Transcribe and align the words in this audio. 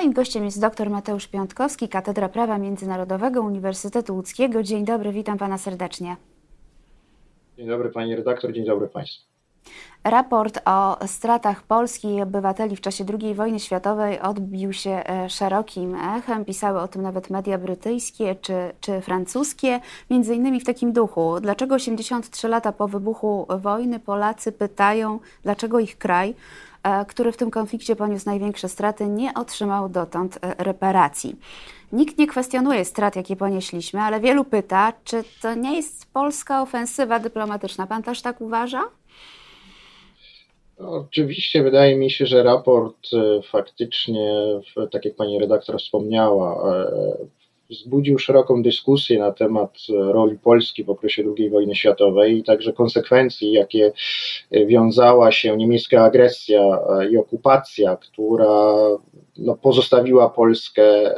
Moim 0.00 0.12
gościem 0.12 0.44
jest 0.44 0.60
dr 0.60 0.90
Mateusz 0.90 1.28
Piątkowski, 1.28 1.88
Katedra 1.88 2.28
Prawa 2.28 2.58
Międzynarodowego 2.58 3.42
Uniwersytetu 3.42 4.14
Łódzkiego. 4.14 4.62
Dzień 4.62 4.84
dobry, 4.84 5.12
witam 5.12 5.38
pana 5.38 5.58
serdecznie. 5.58 6.16
Dzień 7.56 7.68
dobry 7.68 7.90
pani 7.90 8.16
redaktor, 8.16 8.52
dzień 8.52 8.66
dobry 8.66 8.88
państwu. 8.88 9.30
Raport 10.04 10.60
o 10.64 10.98
stratach 11.06 11.62
Polski 11.62 12.14
i 12.14 12.22
obywateli 12.22 12.76
w 12.76 12.80
czasie 12.80 13.04
II 13.20 13.34
wojny 13.34 13.60
światowej 13.60 14.20
odbił 14.20 14.72
się 14.72 14.90
e, 14.90 15.30
szerokim 15.30 15.94
echem. 16.16 16.44
Pisały 16.44 16.80
o 16.80 16.88
tym 16.88 17.02
nawet 17.02 17.30
media 17.30 17.58
brytyjskie 17.58 18.34
czy, 18.34 18.54
czy 18.80 19.00
francuskie, 19.00 19.80
między 20.10 20.34
innymi 20.34 20.60
w 20.60 20.64
takim 20.64 20.92
duchu. 20.92 21.40
Dlaczego 21.40 21.74
83 21.74 22.48
lata 22.48 22.72
po 22.72 22.88
wybuchu 22.88 23.46
wojny 23.58 24.00
Polacy 24.00 24.52
pytają, 24.52 25.18
dlaczego 25.42 25.80
ich 25.80 25.98
kraj 25.98 26.34
który 27.08 27.32
w 27.32 27.36
tym 27.36 27.50
konflikcie 27.50 27.96
poniósł 27.96 28.26
największe 28.26 28.68
straty, 28.68 29.06
nie 29.06 29.34
otrzymał 29.34 29.88
dotąd 29.88 30.38
e, 30.42 30.64
reparacji. 30.64 31.36
Nikt 31.92 32.18
nie 32.18 32.26
kwestionuje 32.26 32.84
strat, 32.84 33.16
jakie 33.16 33.36
ponieśliśmy, 33.36 34.00
ale 34.00 34.20
wielu 34.20 34.44
pyta, 34.44 34.92
czy 35.04 35.24
to 35.42 35.54
nie 35.54 35.76
jest 35.76 36.12
polska 36.12 36.62
ofensywa 36.62 37.18
dyplomatyczna. 37.18 37.86
Pan 37.86 38.02
też 38.02 38.22
tak 38.22 38.40
uważa? 38.40 38.82
Oczywiście 40.78 41.62
wydaje 41.62 41.96
mi 41.96 42.10
się, 42.10 42.26
że 42.26 42.42
raport 42.42 43.06
e, 43.12 43.42
faktycznie, 43.42 44.44
tak 44.90 45.04
jak 45.04 45.16
pani 45.16 45.38
redaktor 45.38 45.78
wspomniała, 45.78 46.72
wzbudził 47.70 48.18
szeroką 48.18 48.62
dyskusję 48.62 49.18
na 49.18 49.32
temat 49.32 49.78
e, 49.90 49.92
roli 49.92 50.38
Polski 50.38 50.84
w 50.84 50.90
okresie 50.90 51.24
II 51.36 51.50
wojny 51.50 51.74
światowej 51.74 52.38
i 52.38 52.44
także 52.44 52.72
konsekwencji, 52.72 53.52
jakie 53.52 53.92
e, 54.50 54.66
wiązała 54.66 55.32
się 55.32 55.56
niemiecka 55.56 56.04
agresja 56.04 56.60
e, 56.62 57.10
i 57.10 57.16
okupacja, 57.16 57.96
która 57.96 58.74
no, 59.38 59.56
pozostawiła 59.56 60.30
Polskę 60.30 61.14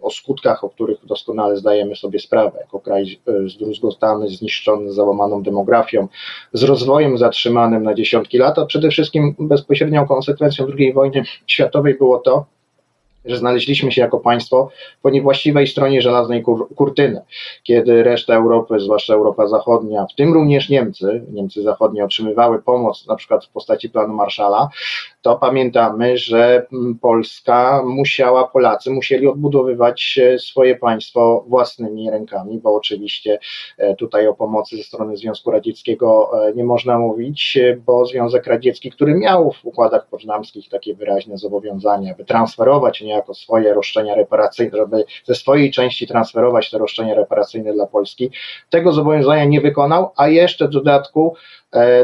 o 0.00 0.10
skutkach, 0.10 0.64
o 0.64 0.70
których 0.70 1.06
doskonale 1.06 1.56
zdajemy 1.56 1.96
sobie 1.96 2.18
sprawę, 2.18 2.58
jako 2.60 2.80
kraj 2.80 3.20
zdruzgotany, 3.46 4.28
zniszczony, 4.28 4.92
załamaną 4.92 5.42
demografią, 5.42 6.08
z 6.52 6.62
rozwojem 6.62 7.18
zatrzymanym 7.18 7.82
na 7.82 7.94
dziesiątki 7.94 8.38
lat, 8.38 8.58
a 8.58 8.66
przede 8.66 8.90
wszystkim 8.90 9.34
bezpośrednią 9.38 10.06
konsekwencją 10.06 10.66
II 10.78 10.92
wojny 10.92 11.24
światowej 11.46 11.94
było 11.98 12.18
to, 12.18 12.46
że 13.26 13.36
znaleźliśmy 13.36 13.92
się 13.92 14.00
jako 14.00 14.20
państwo 14.20 14.68
po 15.02 15.10
niewłaściwej 15.10 15.66
stronie 15.66 16.02
żelaznej 16.02 16.42
kur 16.42 16.74
kurtyny, 16.74 17.20
kiedy 17.62 18.02
reszta 18.02 18.34
Europy, 18.34 18.80
zwłaszcza 18.80 19.14
Europa 19.14 19.46
Zachodnia, 19.46 20.06
w 20.12 20.14
tym 20.14 20.34
również 20.34 20.68
Niemcy, 20.68 21.24
Niemcy 21.32 21.62
Zachodnie 21.62 22.04
otrzymywały 22.04 22.62
pomoc 22.62 23.06
na 23.06 23.16
przykład 23.16 23.44
w 23.44 23.50
postaci 23.50 23.90
planu 23.90 24.14
Marszala, 24.14 24.68
to 25.22 25.36
pamiętamy, 25.36 26.18
że 26.18 26.66
mm, 26.72 26.98
Polska 26.98 27.82
musiała, 27.86 28.48
Polacy 28.48 28.90
musieli 28.90 29.26
odbudowywać 29.26 30.18
swoje 30.38 30.76
państwo 30.76 31.44
własnymi 31.48 32.10
rękami, 32.10 32.58
bo 32.58 32.74
oczywiście 32.74 33.38
e, 33.78 33.94
tutaj 33.94 34.28
o 34.28 34.34
pomocy 34.34 34.76
ze 34.76 34.82
strony 34.82 35.16
Związku 35.16 35.50
Radzieckiego 35.50 36.30
e, 36.48 36.52
nie 36.54 36.64
można 36.64 36.98
mówić, 36.98 37.58
bo 37.86 38.06
Związek 38.06 38.46
Radziecki, 38.46 38.90
który 38.90 39.14
miał 39.14 39.52
w 39.52 39.64
układach 39.64 40.06
poczynamskich 40.06 40.68
takie 40.68 40.94
wyraźne 40.94 41.38
zobowiązania, 41.38 42.14
by 42.14 42.24
transferować 42.24 43.02
niejako 43.16 43.34
swoje 43.34 43.74
roszczenia 43.74 44.14
reparacyjne, 44.14 44.78
żeby 44.78 45.04
ze 45.24 45.34
swojej 45.34 45.70
części 45.70 46.06
transferować 46.06 46.70
te 46.70 46.78
roszczenia 46.78 47.14
reparacyjne 47.14 47.72
dla 47.72 47.86
Polski, 47.86 48.30
tego 48.70 48.92
zobowiązania 48.92 49.44
nie 49.44 49.60
wykonał, 49.60 50.12
a 50.16 50.28
jeszcze 50.28 50.68
w 50.68 50.70
dodatku 50.70 51.36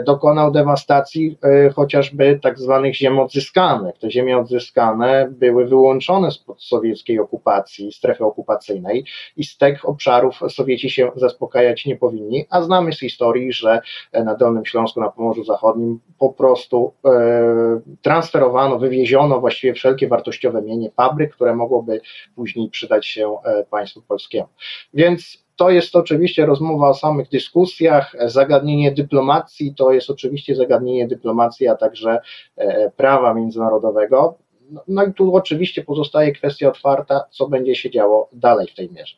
dokonał 0.06 0.50
dewastacji 0.50 1.38
e, 1.42 1.70
chociażby 1.70 2.38
tak 2.42 2.58
zwanych 2.58 2.94
ziem 2.94 3.18
odzyskanych. 3.18 3.98
Te 3.98 4.10
ziemie 4.10 4.38
odzyskane 4.38 5.28
były 5.30 5.66
wyłączone 5.66 6.30
spod 6.30 6.62
sowieckiej 6.62 7.18
okupacji, 7.20 7.92
strefy 7.92 8.24
okupacyjnej 8.24 9.04
i 9.36 9.44
z 9.44 9.56
tych 9.58 9.88
obszarów 9.88 10.40
Sowieci 10.48 10.90
się 10.90 11.10
zaspokajać 11.16 11.86
nie 11.86 11.96
powinni, 11.96 12.46
a 12.50 12.62
znamy 12.62 12.92
z 12.92 13.00
historii, 13.00 13.52
że 13.52 13.80
na 14.24 14.34
Dolnym 14.34 14.64
Śląsku, 14.64 15.00
na 15.00 15.10
Pomorzu 15.10 15.44
Zachodnim 15.44 16.00
po 16.18 16.32
prostu 16.32 16.92
e, 17.04 17.80
transferowano, 18.02 18.78
wywieziono 18.78 19.40
właściwie 19.40 19.74
wszelkie 19.74 20.08
wartościowe 20.08 20.62
mienie 20.62 20.90
fabryk, 20.90 21.34
które 21.34 21.56
mogłoby 21.56 22.00
później 22.34 22.70
przydać 22.70 23.06
się 23.06 23.36
państwu 23.70 24.02
polskiemu. 24.02 24.48
Więc 24.94 25.41
to 25.56 25.70
jest 25.70 25.96
oczywiście 25.96 26.46
rozmowa 26.46 26.88
o 26.88 26.94
samych 26.94 27.28
dyskusjach, 27.28 28.12
zagadnienie 28.26 28.92
dyplomacji 28.92 29.74
to 29.74 29.92
jest 29.92 30.10
oczywiście 30.10 30.54
zagadnienie 30.54 31.08
dyplomacji, 31.08 31.68
a 31.68 31.76
także 31.76 32.20
e, 32.56 32.90
prawa 32.90 33.34
międzynarodowego. 33.34 34.38
No, 34.70 34.82
no 34.88 35.04
i 35.04 35.12
tu 35.12 35.36
oczywiście 35.36 35.82
pozostaje 35.84 36.32
kwestia 36.32 36.68
otwarta, 36.68 37.24
co 37.30 37.48
będzie 37.48 37.74
się 37.74 37.90
działo 37.90 38.28
dalej 38.32 38.66
w 38.66 38.74
tej 38.74 38.90
mierze. 38.90 39.16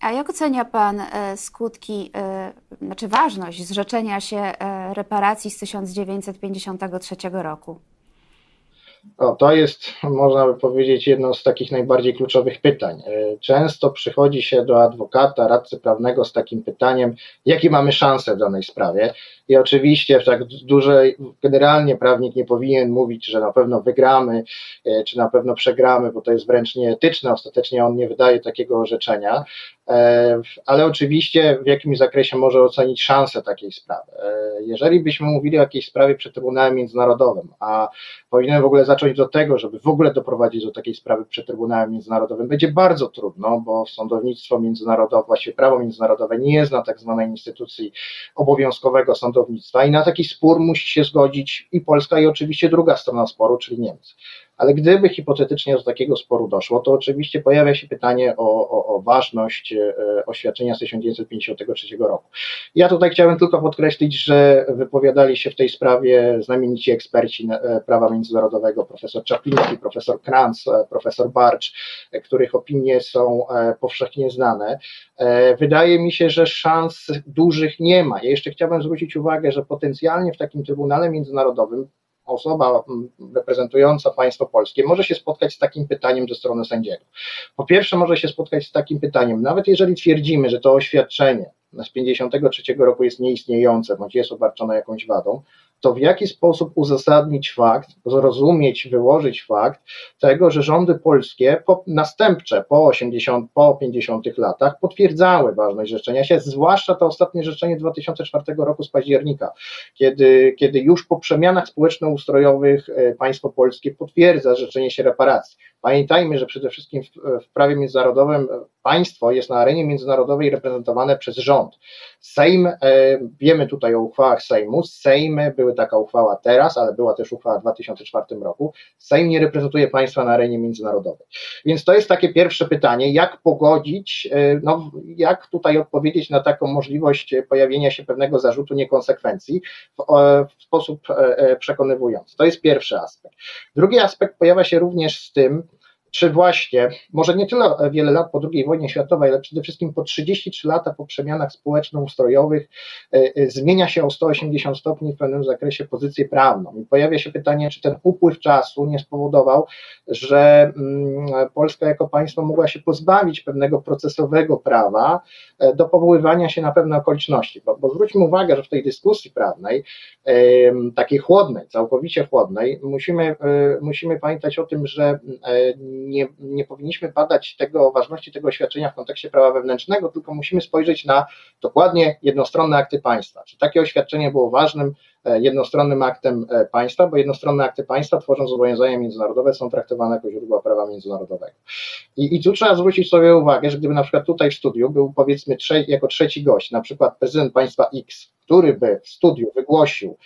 A 0.00 0.12
jak 0.12 0.30
ocenia 0.30 0.64
Pan 0.64 1.00
e, 1.00 1.36
skutki, 1.36 2.10
e, 2.14 2.52
znaczy 2.82 3.08
ważność 3.08 3.66
zrzeczenia 3.66 4.20
się 4.20 4.52
reparacji 4.94 5.50
z 5.50 5.58
1953 5.58 7.16
roku? 7.32 7.80
O, 9.18 9.36
to 9.36 9.52
jest, 9.52 9.80
można 10.02 10.46
by 10.46 10.54
powiedzieć, 10.54 11.06
jedno 11.06 11.34
z 11.34 11.42
takich 11.42 11.72
najbardziej 11.72 12.14
kluczowych 12.14 12.60
pytań. 12.60 13.02
E, 13.06 13.38
często 13.38 13.90
przychodzi 13.90 14.42
się 14.42 14.64
do 14.64 14.82
adwokata, 14.82 15.48
radcy 15.48 15.80
prawnego 15.80 16.24
z 16.24 16.32
takim 16.32 16.62
pytaniem, 16.62 17.14
jakie 17.46 17.70
mamy 17.70 17.92
szanse 17.92 18.34
w 18.34 18.38
danej 18.38 18.62
sprawie. 18.62 19.14
I 19.48 19.56
oczywiście 19.56 20.20
w 20.20 20.24
tak 20.24 20.44
dużej, 20.44 21.16
generalnie 21.42 21.96
prawnik 21.96 22.36
nie 22.36 22.44
powinien 22.44 22.90
mówić, 22.90 23.26
że 23.26 23.40
na 23.40 23.52
pewno 23.52 23.80
wygramy, 23.80 24.44
e, 24.84 25.04
czy 25.04 25.18
na 25.18 25.28
pewno 25.28 25.54
przegramy, 25.54 26.12
bo 26.12 26.20
to 26.20 26.32
jest 26.32 26.46
wręcz 26.46 26.76
nieetyczne. 26.76 27.32
Ostatecznie 27.32 27.84
on 27.84 27.96
nie 27.96 28.08
wydaje 28.08 28.40
takiego 28.40 28.80
orzeczenia, 28.80 29.44
ale 30.66 30.86
oczywiście 30.86 31.58
w 31.62 31.66
jakimś 31.66 31.98
zakresie 31.98 32.36
może 32.36 32.62
ocenić 32.62 33.02
szanse 33.02 33.42
takiej 33.42 33.72
sprawy. 33.72 34.12
Jeżeli 34.66 35.00
byśmy 35.00 35.26
mówili 35.26 35.58
o 35.58 35.60
jakiejś 35.60 35.86
sprawie 35.86 36.14
przed 36.14 36.34
Trybunałem 36.34 36.74
Międzynarodowym, 36.74 37.48
a 37.60 37.88
powinien 38.30 38.62
w 38.62 38.64
ogóle 38.64 38.84
zacząć 38.84 39.16
do 39.16 39.28
tego, 39.28 39.58
żeby 39.58 39.80
w 39.80 39.86
ogóle 39.86 40.12
doprowadzić 40.12 40.64
do 40.64 40.70
takiej 40.70 40.94
sprawy 40.94 41.24
przed 41.24 41.46
Trybunałem 41.46 41.92
Międzynarodowym, 41.92 42.48
będzie 42.48 42.72
bardzo 42.72 43.08
trudno, 43.08 43.60
bo 43.60 43.86
sądownictwo 43.86 44.60
międzynarodowe, 44.60 45.26
właściwie 45.26 45.56
prawo 45.56 45.78
międzynarodowe 45.78 46.38
nie 46.38 46.66
zna 46.66 46.82
tak 46.82 47.00
zwanej 47.00 47.28
instytucji 47.28 47.92
obowiązkowego 48.34 49.14
sądownictwa 49.14 49.84
i 49.84 49.90
na 49.90 50.04
taki 50.04 50.24
spór 50.24 50.60
musi 50.60 50.88
się 50.88 51.04
zgodzić 51.04 51.68
i 51.72 51.80
Polska 51.80 52.20
i 52.20 52.26
oczywiście 52.26 52.68
druga 52.68 52.96
strona 52.96 53.26
sporu, 53.26 53.58
czyli 53.58 53.80
Niemcy. 53.80 54.14
Ale 54.60 54.74
gdyby 54.74 55.08
hipotetycznie 55.08 55.74
do 55.74 55.82
takiego 55.82 56.16
sporu 56.16 56.48
doszło, 56.48 56.80
to 56.80 56.92
oczywiście 56.92 57.40
pojawia 57.40 57.74
się 57.74 57.88
pytanie 57.88 58.34
o, 58.36 58.70
o, 58.70 58.96
o 58.96 59.02
ważność 59.02 59.72
e, 59.72 59.94
oświadczenia 60.26 60.74
z 60.74 60.78
1953 60.78 61.96
roku. 61.96 62.24
Ja 62.74 62.88
tutaj 62.88 63.10
chciałem 63.10 63.38
tylko 63.38 63.60
podkreślić, 63.60 64.24
że 64.24 64.66
wypowiadali 64.68 65.36
się 65.36 65.50
w 65.50 65.56
tej 65.56 65.68
sprawie 65.68 66.38
znamienici 66.42 66.90
eksperci 66.90 67.48
e, 67.52 67.80
prawa 67.86 68.10
międzynarodowego, 68.10 68.84
profesor 68.84 69.24
Czapliński, 69.24 69.78
profesor 69.78 70.22
Kranz, 70.22 70.68
e, 70.68 70.86
profesor 70.90 71.30
Barcz, 71.30 71.72
których 72.24 72.54
opinie 72.54 73.00
są 73.00 73.46
powszechnie 73.80 74.30
znane. 74.30 74.78
Wydaje 75.58 75.98
mi 75.98 76.12
się, 76.12 76.30
że 76.30 76.46
szans 76.46 77.06
dużych 77.26 77.80
nie 77.80 78.04
ma. 78.04 78.22
Ja 78.22 78.30
jeszcze 78.30 78.50
chciałbym 78.50 78.82
zwrócić 78.82 79.16
uwagę, 79.16 79.52
że 79.52 79.64
potencjalnie 79.64 80.32
w 80.32 80.38
takim 80.38 80.64
Trybunale 80.64 81.10
Międzynarodowym 81.10 81.88
osoba 82.30 82.84
mm, 82.88 83.08
reprezentująca 83.34 84.10
państwo 84.10 84.46
polskie 84.46 84.84
może 84.84 85.04
się 85.04 85.14
spotkać 85.14 85.54
z 85.54 85.58
takim 85.58 85.88
pytaniem 85.88 86.28
ze 86.28 86.34
strony 86.34 86.64
sędziego. 86.64 87.04
Po 87.56 87.64
pierwsze, 87.64 87.96
może 87.96 88.16
się 88.16 88.28
spotkać 88.28 88.66
z 88.66 88.72
takim 88.72 89.00
pytaniem, 89.00 89.42
nawet 89.42 89.66
jeżeli 89.66 89.94
twierdzimy, 89.94 90.50
że 90.50 90.60
to 90.60 90.72
oświadczenie 90.72 91.50
z 91.84 91.90
53 91.90 92.74
roku 92.78 93.04
jest 93.04 93.20
nieistniejące, 93.20 93.96
bądź 93.96 94.14
jest 94.14 94.32
obarczone 94.32 94.74
jakąś 94.74 95.06
wadą, 95.06 95.42
to 95.80 95.92
w 95.92 95.98
jaki 95.98 96.26
sposób 96.26 96.72
uzasadnić 96.74 97.52
fakt, 97.52 97.90
zrozumieć, 98.06 98.88
wyłożyć 98.90 99.44
fakt 99.44 99.80
tego, 100.20 100.50
że 100.50 100.62
rządy 100.62 100.94
polskie 100.94 101.62
po, 101.66 101.84
następcze 101.86 102.64
po 102.68 102.86
80, 102.86 103.50
po 103.54 103.74
50 103.74 104.38
latach 104.38 104.80
potwierdzały 104.80 105.54
ważność 105.54 105.90
rzeczenia 105.90 106.24
się, 106.24 106.40
zwłaszcza 106.40 106.94
to 106.94 107.06
ostatnie 107.06 107.44
rzeczenie 107.44 107.76
2004 107.76 108.44
roku 108.58 108.82
z 108.82 108.90
października, 108.90 109.52
kiedy, 109.94 110.54
kiedy 110.58 110.80
już 110.80 111.06
po 111.06 111.16
przemianach 111.16 111.68
społeczno-ustrojowych 111.68 112.88
e, 112.88 113.14
państwo 113.14 113.48
polskie 113.48 113.90
potwierdza 113.90 114.54
rzeczenie 114.54 114.90
się 114.90 115.02
reparacji. 115.02 115.58
Pamiętajmy, 115.80 116.38
że 116.38 116.46
przede 116.46 116.70
wszystkim 116.70 117.02
w, 117.02 117.06
w 117.44 117.48
prawie 117.52 117.76
międzynarodowym 117.76 118.48
państwo 118.82 119.30
jest 119.30 119.50
na 119.50 119.56
arenie 119.56 119.86
międzynarodowej 119.86 120.50
reprezentowane 120.50 121.18
przez 121.18 121.36
rząd. 121.36 121.78
Sejm, 122.20 122.66
e, 122.66 122.76
wiemy 123.40 123.66
tutaj 123.66 123.94
o 123.94 124.00
uchwałach 124.00 124.42
Sejmu, 124.42 124.82
Sejm, 124.82 125.40
były 125.56 125.74
taka 125.74 125.98
uchwała 125.98 126.36
teraz, 126.36 126.78
ale 126.78 126.94
była 126.94 127.14
też 127.14 127.32
uchwała 127.32 127.58
w 127.58 127.62
2004 127.62 128.24
roku, 128.40 128.72
Sejm 128.98 129.28
nie 129.28 129.40
reprezentuje 129.40 129.88
państwa 129.88 130.24
na 130.24 130.32
arenie 130.32 130.58
międzynarodowej. 130.58 131.26
Więc 131.64 131.84
to 131.84 131.94
jest 131.94 132.08
takie 132.08 132.32
pierwsze 132.32 132.68
pytanie, 132.68 133.12
jak 133.12 133.38
pogodzić, 133.42 134.28
e, 134.32 134.60
no, 134.62 134.90
jak 135.04 135.46
tutaj 135.46 135.78
odpowiedzieć 135.78 136.30
na 136.30 136.40
taką 136.40 136.66
możliwość 136.66 137.34
pojawienia 137.48 137.90
się 137.90 138.04
pewnego 138.04 138.38
zarzutu 138.38 138.74
niekonsekwencji 138.74 139.62
w, 139.98 140.02
w 140.58 140.62
sposób 140.62 141.00
e, 141.10 141.56
przekonywujący. 141.56 142.36
To 142.36 142.44
jest 142.44 142.60
pierwszy 142.60 142.98
aspekt. 142.98 143.36
Drugi 143.76 143.98
aspekt 143.98 144.38
pojawia 144.38 144.64
się 144.64 144.78
również 144.78 145.26
z 145.26 145.32
tym, 145.32 145.62
czy 146.10 146.30
właśnie, 146.30 146.88
może 147.12 147.36
nie 147.36 147.46
tyle 147.46 147.70
wiele 147.90 148.10
lat 148.12 148.30
po 148.30 148.40
II 148.52 148.64
wojnie 148.64 148.88
światowej, 148.88 149.30
ale 149.30 149.40
przede 149.40 149.62
wszystkim 149.62 149.92
po 149.92 150.02
33 150.02 150.68
lata 150.68 150.94
po 150.94 151.06
przemianach 151.06 151.52
społeczno-ustrojowych 151.52 152.68
y, 153.14 153.32
y, 153.38 153.50
zmienia 153.50 153.88
się 153.88 154.04
o 154.04 154.10
180 154.10 154.78
stopni 154.78 155.12
w 155.12 155.18
pewnym 155.18 155.44
zakresie 155.44 155.84
pozycję 155.84 156.28
prawną. 156.28 156.74
I 156.76 156.86
pojawia 156.86 157.18
się 157.18 157.32
pytanie, 157.32 157.70
czy 157.70 157.80
ten 157.80 157.94
upływ 158.02 158.38
czasu 158.38 158.86
nie 158.86 158.98
spowodował, 158.98 159.66
że 160.08 160.72
mm, 160.76 161.48
Polska 161.54 161.86
jako 161.86 162.08
państwo 162.08 162.42
mogła 162.42 162.68
się 162.68 162.80
pozbawić 162.80 163.40
pewnego 163.40 163.82
procesowego 163.82 164.56
prawa 164.56 165.20
e, 165.58 165.74
do 165.74 165.84
powoływania 165.84 166.48
się 166.48 166.62
na 166.62 166.72
pewne 166.72 166.96
okoliczności. 166.96 167.62
Bo, 167.64 167.76
bo 167.76 167.90
zwróćmy 167.90 168.24
uwagę, 168.24 168.56
że 168.56 168.62
w 168.62 168.68
tej 168.68 168.84
dyskusji 168.84 169.30
prawnej, 169.30 169.84
takiej 170.96 171.18
chłodnej, 171.18 171.68
całkowicie 171.68 172.26
chłodnej, 172.26 172.80
musimy, 172.82 173.24
e, 173.24 173.36
musimy 173.80 174.18
pamiętać 174.18 174.58
o 174.58 174.66
tym, 174.66 174.86
że 174.86 175.04
e, 175.04 175.18
nie, 176.08 176.28
nie 176.38 176.64
powinniśmy 176.64 177.12
badać 177.12 177.56
tego, 177.56 177.92
ważności 177.92 178.32
tego 178.32 178.48
oświadczenia 178.48 178.90
w 178.90 178.94
kontekście 178.94 179.30
prawa 179.30 179.52
wewnętrznego, 179.52 180.08
tylko 180.08 180.34
musimy 180.34 180.60
spojrzeć 180.60 181.04
na 181.04 181.26
dokładnie 181.62 182.18
jednostronne 182.22 182.76
akty 182.76 183.00
państwa. 183.00 183.42
Czy 183.44 183.58
takie 183.58 183.80
oświadczenie 183.80 184.30
było 184.30 184.50
ważnym 184.50 184.94
E, 185.24 185.40
jednostronnym 185.40 186.02
aktem 186.02 186.46
e, 186.50 186.64
państwa, 186.64 187.06
bo 187.06 187.16
jednostronne 187.16 187.64
akty 187.64 187.84
państwa 187.84 188.18
tworzą 188.18 188.46
zobowiązania 188.48 188.98
międzynarodowe, 188.98 189.54
są 189.54 189.70
traktowane 189.70 190.16
jako 190.16 190.30
źródła 190.30 190.62
prawa 190.62 190.86
międzynarodowego. 190.86 191.52
I, 192.16 192.36
I 192.36 192.42
tu 192.42 192.52
trzeba 192.52 192.74
zwrócić 192.74 193.08
sobie 193.08 193.36
uwagę, 193.36 193.70
że 193.70 193.78
gdyby 193.78 193.94
na 193.94 194.02
przykład 194.02 194.26
tutaj 194.26 194.50
w 194.50 194.54
studiu 194.54 194.90
był 194.90 195.12
powiedzmy 195.12 195.56
jako 195.88 196.06
trzeci 196.06 196.42
gość, 196.42 196.70
na 196.70 196.80
przykład 196.80 197.18
prezydent 197.18 197.52
państwa 197.52 197.90
X, 197.94 198.32
który 198.50 198.74
by 198.74 199.00
w 199.04 199.08
studiu 199.08 199.52
wygłosił 199.54 200.16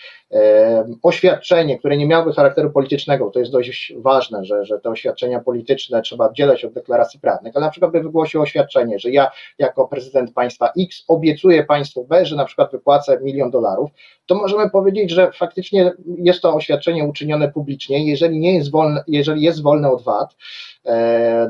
oświadczenie, 1.03 1.79
które 1.79 1.97
nie 1.97 2.07
miałoby 2.07 2.33
charakteru 2.33 2.71
politycznego, 2.71 3.31
to 3.31 3.39
jest 3.39 3.53
dość 3.53 3.93
ważne, 3.97 4.45
że, 4.45 4.65
że 4.65 4.79
te 4.79 4.91
oświadczenia 4.91 5.41
polityczne 5.41 6.03
trzeba 6.03 6.27
oddzielać 6.27 6.65
od 6.65 6.73
deklaracji 6.73 7.21
prawnych, 7.21 7.57
ale 7.57 7.65
na 7.65 7.71
przykład 7.71 7.93
by 7.93 8.03
wygłosił 8.03 8.43
oświadczenie, 8.43 8.99
że 8.99 9.11
ja 9.11 9.31
jako 9.59 9.89
prezydent 9.89 10.33
państwa 10.33 10.73
X 10.79 11.05
obiecuję 11.09 11.65
państwu 11.65 12.05
B, 12.05 12.27
że 12.27 12.37
na 12.37 12.45
przykład 12.45 12.73
wypłacę 12.73 13.21
milion 13.23 13.51
dolarów, 13.51 13.91
to 14.27 14.35
możemy 14.35 14.71
powiedzieć, 14.71 15.11
że 15.11 15.33
faktycznie 15.33 15.93
jest 16.19 16.41
to 16.41 16.55
oświadczenie 16.55 17.05
uczynione 17.05 17.53
publicznie, 17.53 18.11
jeżeli 18.11 18.39
nie 18.39 18.55
jest 18.55 18.71
wolne, 18.71 19.05
jeżeli 19.07 19.43
jest 19.43 19.63
wolne 19.63 19.91
od 19.91 20.03
E, 20.03 20.35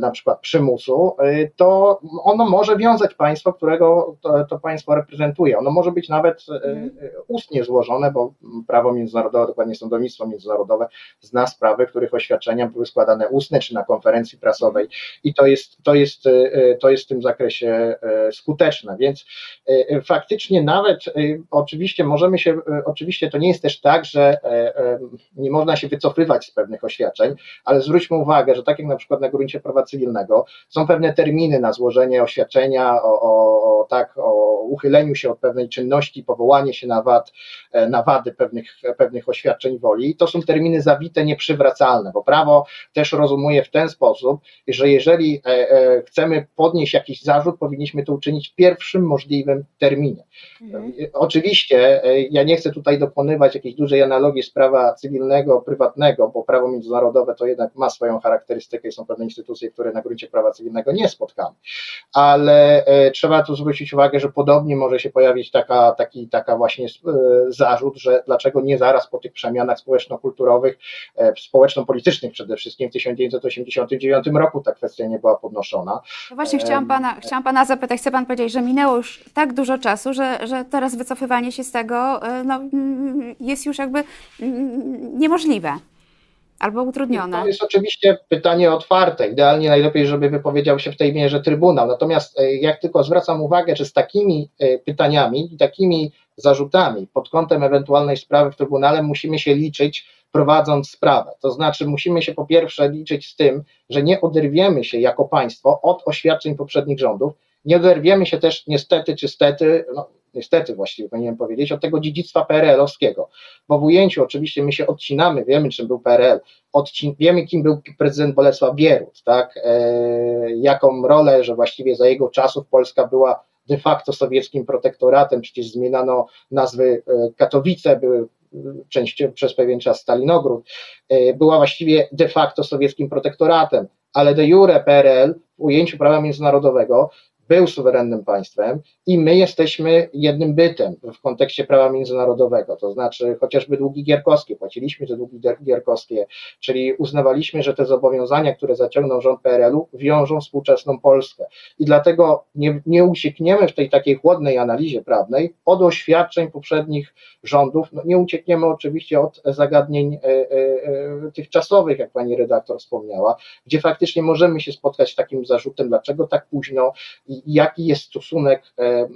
na 0.00 0.10
przykład 0.10 0.40
przymusu, 0.40 1.16
e, 1.19 1.48
to 1.56 2.00
ono 2.22 2.50
może 2.50 2.76
wiązać 2.76 3.14
państwo, 3.14 3.52
którego 3.52 4.16
to, 4.20 4.44
to 4.44 4.58
państwo 4.58 4.94
reprezentuje. 4.94 5.58
Ono 5.58 5.70
może 5.70 5.92
być 5.92 6.08
nawet 6.08 6.44
e, 6.48 6.54
mhm. 6.54 6.90
ustnie 7.28 7.64
złożone, 7.64 8.12
bo 8.12 8.32
prawo 8.66 8.92
międzynarodowe, 8.92 9.46
dokładnie 9.46 9.75
sądownictwo 9.75 10.26
międzynarodowe 10.26 10.86
zna 11.20 11.46
sprawy, 11.46 11.86
których 11.86 12.14
oświadczenia 12.14 12.66
były 12.66 12.86
składane 12.86 13.28
ustne 13.28 13.60
czy 13.60 13.75
na 13.75 13.84
konferencji 13.84 14.38
prasowej 14.38 14.88
i 15.25 15.34
to 15.34 15.46
jest, 15.46 15.82
to 15.82 15.94
jest, 15.94 16.25
to 16.80 16.90
jest 16.90 17.04
w 17.04 17.08
tym 17.08 17.22
zakresie 17.22 17.94
skuteczne, 18.32 18.96
więc 18.98 19.25
faktycznie 20.04 20.62
nawet 20.62 20.98
oczywiście 21.50 22.04
możemy 22.04 22.38
się, 22.38 22.58
oczywiście 22.84 23.30
to 23.30 23.38
nie 23.38 23.48
jest 23.48 23.62
też 23.62 23.80
tak, 23.80 24.04
że 24.04 24.37
nie 25.37 25.50
można 25.50 25.76
się 25.76 25.88
wycofywać 25.88 26.46
z 26.46 26.50
pewnych 26.50 26.84
oświadczeń, 26.84 27.34
ale 27.64 27.80
zwróćmy 27.80 28.16
uwagę, 28.16 28.54
że 28.54 28.62
tak 28.62 28.78
jak 28.78 28.88
na 28.88 28.96
przykład 28.96 29.20
na 29.25 29.31
gruncie 29.31 29.61
prawa 29.61 29.82
cywilnego. 29.82 30.44
Są 30.69 30.87
pewne 30.87 31.12
terminy 31.12 31.61
na 31.61 31.73
złożenie 31.73 32.23
oświadczenia 32.23 33.03
o, 33.03 33.21
o, 33.21 33.81
o, 33.81 33.85
tak, 33.85 34.19
o 34.19 34.55
uchyleniu 34.65 35.15
się 35.15 35.31
od 35.31 35.38
pewnej 35.38 35.69
czynności, 35.69 36.25
powołanie 36.25 36.75
się 36.75 36.87
na, 36.87 37.03
wad, 37.03 37.32
e, 37.73 37.88
na 37.88 38.03
wady 38.03 38.32
pewnych, 38.32 38.67
pewnych 38.99 39.29
oświadczeń 39.29 39.79
woli. 39.79 40.11
I 40.11 40.17
to 40.17 40.26
są 40.26 40.43
terminy 40.43 40.82
zawite, 40.82 41.25
nieprzywracalne, 41.25 42.11
bo 42.15 42.25
prawo 42.25 42.67
też 42.93 43.12
rozumuje 43.12 43.65
w 43.65 43.71
ten 43.71 43.88
sposób, 43.88 44.41
że 44.69 44.88
jeżeli 44.88 45.41
e, 45.47 45.71
e, 45.71 46.03
chcemy 46.03 46.47
podnieść 46.56 46.94
jakiś 46.94 47.23
zarzut, 47.23 47.59
powinniśmy 47.59 48.05
to 48.05 48.12
uczynić 48.12 48.49
w 48.49 48.55
pierwszym 48.55 49.03
możliwym 49.03 49.65
terminie. 49.79 50.25
Mhm. 50.62 50.93
Oczywiście 51.12 52.03
ja 52.31 52.43
nie 52.43 52.56
chcę 52.56 52.71
tutaj 52.71 52.99
dokonywać 52.99 53.55
jakiejś 53.55 53.75
dużej 53.75 54.03
analogii 54.03 54.43
z 54.43 54.50
prawa 54.50 54.94
cywilnego, 54.94 55.61
prywatnego, 55.61 56.29
bo 56.29 56.43
prawo 56.43 56.69
międzynarodowe 56.69 57.35
to 57.35 57.47
jednak 57.47 57.75
ma 57.75 57.91
swoją 57.91 58.21
charakterystykę 58.21 58.88
i 58.88 58.93
są 58.93 59.06
pewne 59.06 59.13
instytucje, 59.22 59.70
które 59.70 59.93
na 59.93 60.02
gruncie 60.02 60.26
prawa 60.26 60.50
cywilnego 60.50 60.93
nie 60.93 61.08
spotkamy. 61.08 61.55
Ale 62.12 62.84
e, 62.84 63.11
trzeba 63.11 63.43
tu 63.43 63.56
zwrócić 63.56 63.93
uwagę, 63.93 64.20
że 64.20 64.28
podobnie 64.28 64.76
może 64.76 64.99
się 64.99 65.11
pojawić 65.11 65.50
taka, 65.50 65.93
taki 65.93 66.28
taka 66.28 66.56
właśnie 66.56 66.87
e, 66.87 67.12
zarzut, 67.49 67.96
że 67.96 68.22
dlaczego 68.26 68.61
nie 68.61 68.78
zaraz 68.78 69.06
po 69.06 69.19
tych 69.19 69.32
przemianach 69.32 69.78
społeczno-kulturowych, 69.78 70.78
e, 71.16 71.32
społeczno-politycznych 71.37 72.32
przede 72.32 72.56
wszystkim 72.56 72.90
w 72.90 72.93
1989 72.93 74.26
roku 74.34 74.61
ta 74.61 74.72
kwestia 74.72 75.06
nie 75.06 75.19
była 75.19 75.37
podnoszona. 75.37 76.00
No 76.31 76.37
właśnie 76.37 76.58
chciałam 76.58 76.87
pana, 76.87 77.20
chciałam 77.20 77.43
pana 77.43 77.64
zapytać, 77.64 78.00
chce 78.00 78.11
pan 78.11 78.26
powiedzieć, 78.26 78.52
że 78.52 78.62
minęło 78.62 78.96
już 78.96 79.25
tak 79.34 79.52
dużo 79.52 79.78
czasu, 79.78 80.14
że, 80.14 80.38
że 80.46 80.64
teraz 80.64 80.96
wycofywanie 80.96 81.52
się 81.52 81.64
z 81.64 81.72
tego 81.72 82.20
no, 82.44 82.61
jest 83.40 83.66
już 83.66 83.78
jakby 83.78 84.05
niemożliwe 85.14 85.78
albo 86.58 86.82
utrudnione. 86.82 87.40
To 87.40 87.46
jest 87.46 87.62
oczywiście 87.62 88.18
pytanie 88.28 88.72
otwarte. 88.72 89.28
Idealnie 89.28 89.68
najlepiej, 89.68 90.06
żeby 90.06 90.30
wypowiedział 90.30 90.78
się 90.78 90.92
w 90.92 90.96
tej 90.96 91.12
mierze 91.12 91.40
Trybunał. 91.40 91.86
Natomiast 91.86 92.38
e, 92.38 92.54
jak 92.54 92.80
tylko 92.80 93.04
zwracam 93.04 93.42
uwagę, 93.42 93.76
że 93.76 93.84
z 93.84 93.92
takimi 93.92 94.50
e, 94.58 94.78
pytaniami 94.78 95.56
takimi 95.58 96.12
zarzutami 96.36 97.06
pod 97.06 97.28
kątem 97.28 97.62
ewentualnej 97.62 98.16
sprawy 98.16 98.52
w 98.52 98.56
Trybunale 98.56 99.02
musimy 99.02 99.38
się 99.38 99.54
liczyć 99.54 100.06
prowadząc 100.32 100.90
sprawę. 100.90 101.30
To 101.40 101.50
znaczy 101.50 101.86
musimy 101.86 102.22
się 102.22 102.34
po 102.34 102.46
pierwsze 102.46 102.90
liczyć 102.90 103.26
z 103.26 103.36
tym, 103.36 103.64
że 103.90 104.02
nie 104.02 104.20
oderwiemy 104.20 104.84
się 104.84 104.98
jako 104.98 105.24
państwo 105.24 105.80
od 105.82 106.02
oświadczeń 106.06 106.56
poprzednich 106.56 106.98
rządów, 106.98 107.32
nie 107.64 107.76
oderwiemy 107.76 108.26
się 108.26 108.38
też 108.38 108.66
niestety 108.66 109.16
czy 109.16 109.28
stety, 109.28 109.84
no, 109.94 110.08
niestety 110.34 110.75
właściwie 110.75 111.08
powinienem 111.08 111.36
powiedzieć, 111.36 111.72
od 111.72 111.81
tego 111.81 112.00
dziedzictwa 112.00 112.44
PRL-owskiego. 112.44 113.28
Bo 113.69 113.78
w 113.78 113.82
ujęciu 113.82 114.22
oczywiście 114.22 114.62
my 114.62 114.72
się 114.72 114.86
odcinamy, 114.86 115.44
wiemy 115.44 115.69
czym 115.69 115.86
był 115.86 116.00
PRL, 116.00 116.40
odcin- 116.72 117.14
wiemy 117.19 117.46
kim 117.46 117.62
był 117.62 117.81
prezydent 117.98 118.34
Bolesław 118.34 118.75
Bierut, 118.75 119.22
tak, 119.25 119.54
e, 119.64 120.56
jaką 120.56 121.06
rolę, 121.06 121.44
że 121.44 121.54
właściwie 121.54 121.96
za 121.96 122.08
jego 122.08 122.28
czasów 122.28 122.66
Polska 122.66 123.06
była 123.06 123.44
de 123.69 123.78
facto 123.78 124.12
sowieckim 124.12 124.66
protektoratem, 124.66 125.40
przecież 125.40 125.72
zmieniano 125.72 126.26
nazwy 126.50 127.02
e, 127.06 127.30
Katowice, 127.37 127.96
były 127.96 128.28
częściowo 128.88 129.32
przez 129.32 129.54
pewien 129.54 129.80
czas 129.80 130.00
Stalinogród, 130.00 130.69
e, 131.08 131.34
była 131.34 131.56
właściwie 131.56 132.08
de 132.12 132.28
facto 132.28 132.64
sowieckim 132.64 133.08
protektoratem, 133.08 133.87
ale 134.12 134.34
de 134.34 134.46
jure 134.46 134.80
PRL 134.80 135.34
w 135.58 135.62
ujęciu 135.62 135.98
prawa 135.98 136.20
międzynarodowego 136.20 137.11
był 137.48 137.66
suwerennym 137.66 138.24
państwem 138.24 138.80
i 139.06 139.18
my 139.18 139.36
jesteśmy 139.36 140.08
jednym 140.12 140.54
bytem 140.54 140.94
w 141.14 141.20
kontekście 141.20 141.64
prawa 141.64 141.90
międzynarodowego, 141.90 142.76
to 142.76 142.92
znaczy 142.92 143.36
chociażby 143.40 143.76
długi 143.76 144.04
gierkowskie, 144.04 144.56
płaciliśmy 144.56 145.06
te 145.06 145.16
długi 145.16 145.40
gierkowskie, 145.64 146.26
czyli 146.60 146.92
uznawaliśmy, 146.94 147.62
że 147.62 147.74
te 147.74 147.86
zobowiązania, 147.86 148.54
które 148.54 148.76
zaciągnął 148.76 149.20
rząd 149.20 149.40
PRL-u, 149.40 149.88
wiążą 149.94 150.40
współczesną 150.40 150.98
Polskę. 150.98 151.44
I 151.78 151.84
dlatego 151.84 152.44
nie, 152.54 152.82
nie 152.86 153.04
uciekniemy 153.04 153.68
w 153.68 153.74
tej 153.74 153.90
takiej 153.90 154.14
chłodnej 154.14 154.58
analizie 154.58 155.02
prawnej 155.02 155.54
od 155.64 155.82
oświadczeń 155.82 156.50
poprzednich 156.50 157.14
rządów, 157.42 157.88
no 157.92 158.02
nie 158.04 158.18
uciekniemy 158.18 158.66
oczywiście 158.66 159.20
od 159.20 159.42
zagadnień 159.44 160.14
e, 160.14 160.26
e, 160.26 160.44
e, 161.26 161.32
tych 161.34 161.48
czasowych, 161.48 161.98
jak 161.98 162.10
pani 162.10 162.36
redaktor 162.36 162.78
wspomniała, 162.78 163.36
gdzie 163.66 163.80
faktycznie 163.80 164.22
możemy 164.22 164.60
się 164.60 164.72
spotkać 164.72 165.12
z 165.12 165.14
takim 165.14 165.46
zarzutem, 165.46 165.88
dlaczego 165.88 166.26
tak 166.26 166.46
późno 166.46 166.92
jaki 167.47 167.87
jest 167.87 168.03
stosunek 168.03 168.62
e, 168.79 169.09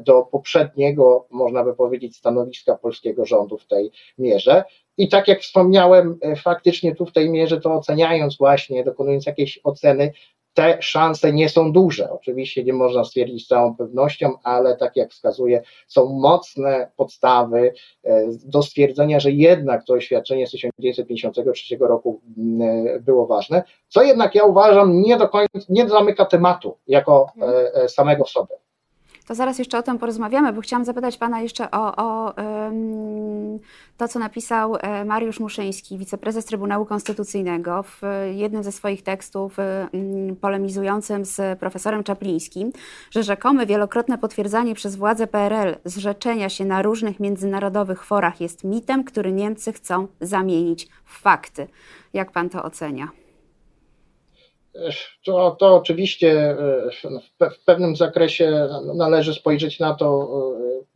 do 0.00 0.22
poprzedniego, 0.22 1.26
można 1.30 1.64
by 1.64 1.74
powiedzieć, 1.74 2.16
stanowiska 2.16 2.76
polskiego 2.76 3.26
rządu 3.26 3.58
w 3.58 3.66
tej 3.66 3.90
mierze. 4.18 4.64
I 4.98 5.08
tak 5.08 5.28
jak 5.28 5.40
wspomniałem, 5.40 6.18
e, 6.22 6.36
faktycznie 6.36 6.94
tu 6.94 7.06
w 7.06 7.12
tej 7.12 7.30
mierze 7.30 7.60
to 7.60 7.74
oceniając 7.74 8.38
właśnie, 8.38 8.84
dokonując 8.84 9.26
jakiejś 9.26 9.60
oceny, 9.64 10.12
te 10.54 10.78
szanse 10.80 11.32
nie 11.32 11.48
są 11.48 11.72
duże. 11.72 12.10
Oczywiście 12.10 12.64
nie 12.64 12.72
można 12.72 13.04
stwierdzić 13.04 13.44
z 13.44 13.48
całą 13.48 13.76
pewnością, 13.76 14.32
ale 14.42 14.76
tak 14.76 14.96
jak 14.96 15.10
wskazuje, 15.10 15.62
są 15.88 16.08
mocne 16.08 16.90
podstawy 16.96 17.74
e, 18.04 18.26
do 18.44 18.62
stwierdzenia, 18.62 19.20
że 19.20 19.30
jednak 19.30 19.84
to 19.84 19.94
oświadczenie 19.94 20.46
z 20.46 20.50
1953 20.50 21.76
roku 21.80 22.20
e, 22.60 23.00
było 23.00 23.26
ważne, 23.26 23.62
co 23.88 24.02
jednak 24.02 24.34
ja 24.34 24.44
uważam 24.44 25.02
nie 25.02 25.16
do 25.16 25.28
końca, 25.28 25.58
nie 25.68 25.88
zamyka 25.88 26.24
tematu 26.24 26.78
jako 26.86 27.26
e, 27.74 27.88
samego 27.88 28.24
w 28.24 28.30
sobie 28.30 28.62
to 29.26 29.34
zaraz 29.34 29.58
jeszcze 29.58 29.78
o 29.78 29.82
tym 29.82 29.98
porozmawiamy, 29.98 30.52
bo 30.52 30.60
chciałam 30.60 30.84
zapytać 30.84 31.18
Pana 31.18 31.40
jeszcze 31.40 31.70
o, 31.70 31.96
o 31.96 32.34
to, 33.96 34.08
co 34.08 34.18
napisał 34.18 34.76
e, 34.76 35.04
Mariusz 35.04 35.40
Muszyński, 35.40 35.98
wiceprezes 35.98 36.44
Trybunału 36.44 36.86
Konstytucyjnego 36.86 37.82
w 37.82 38.00
jednym 38.34 38.62
ze 38.62 38.72
swoich 38.72 39.02
tekstów 39.02 39.56
polemizującym 40.40 41.24
z 41.24 41.58
profesorem 41.58 42.04
Czaplińskim, 42.04 42.72
że 43.10 43.22
rzekome 43.22 43.66
wielokrotne 43.66 44.18
potwierdzanie 44.18 44.74
przez 44.74 44.96
władze 44.96 45.26
PRL 45.26 45.76
zrzeczenia 45.84 46.48
się 46.48 46.64
na 46.64 46.82
różnych 46.82 47.20
międzynarodowych 47.20 48.04
forach 48.04 48.40
jest 48.40 48.64
mitem, 48.64 49.04
który 49.04 49.32
Niemcy 49.32 49.72
chcą 49.72 50.08
zamienić 50.20 50.88
w 51.04 51.20
fakty. 51.20 51.66
Jak 52.12 52.32
Pan 52.32 52.50
to 52.50 52.62
ocenia? 52.62 53.21
To, 55.24 55.56
to 55.60 55.74
oczywiście 55.74 56.56
w 57.40 57.64
pewnym 57.64 57.96
zakresie 57.96 58.68
należy 58.94 59.34
spojrzeć 59.34 59.80
na 59.80 59.94
to 59.94 60.28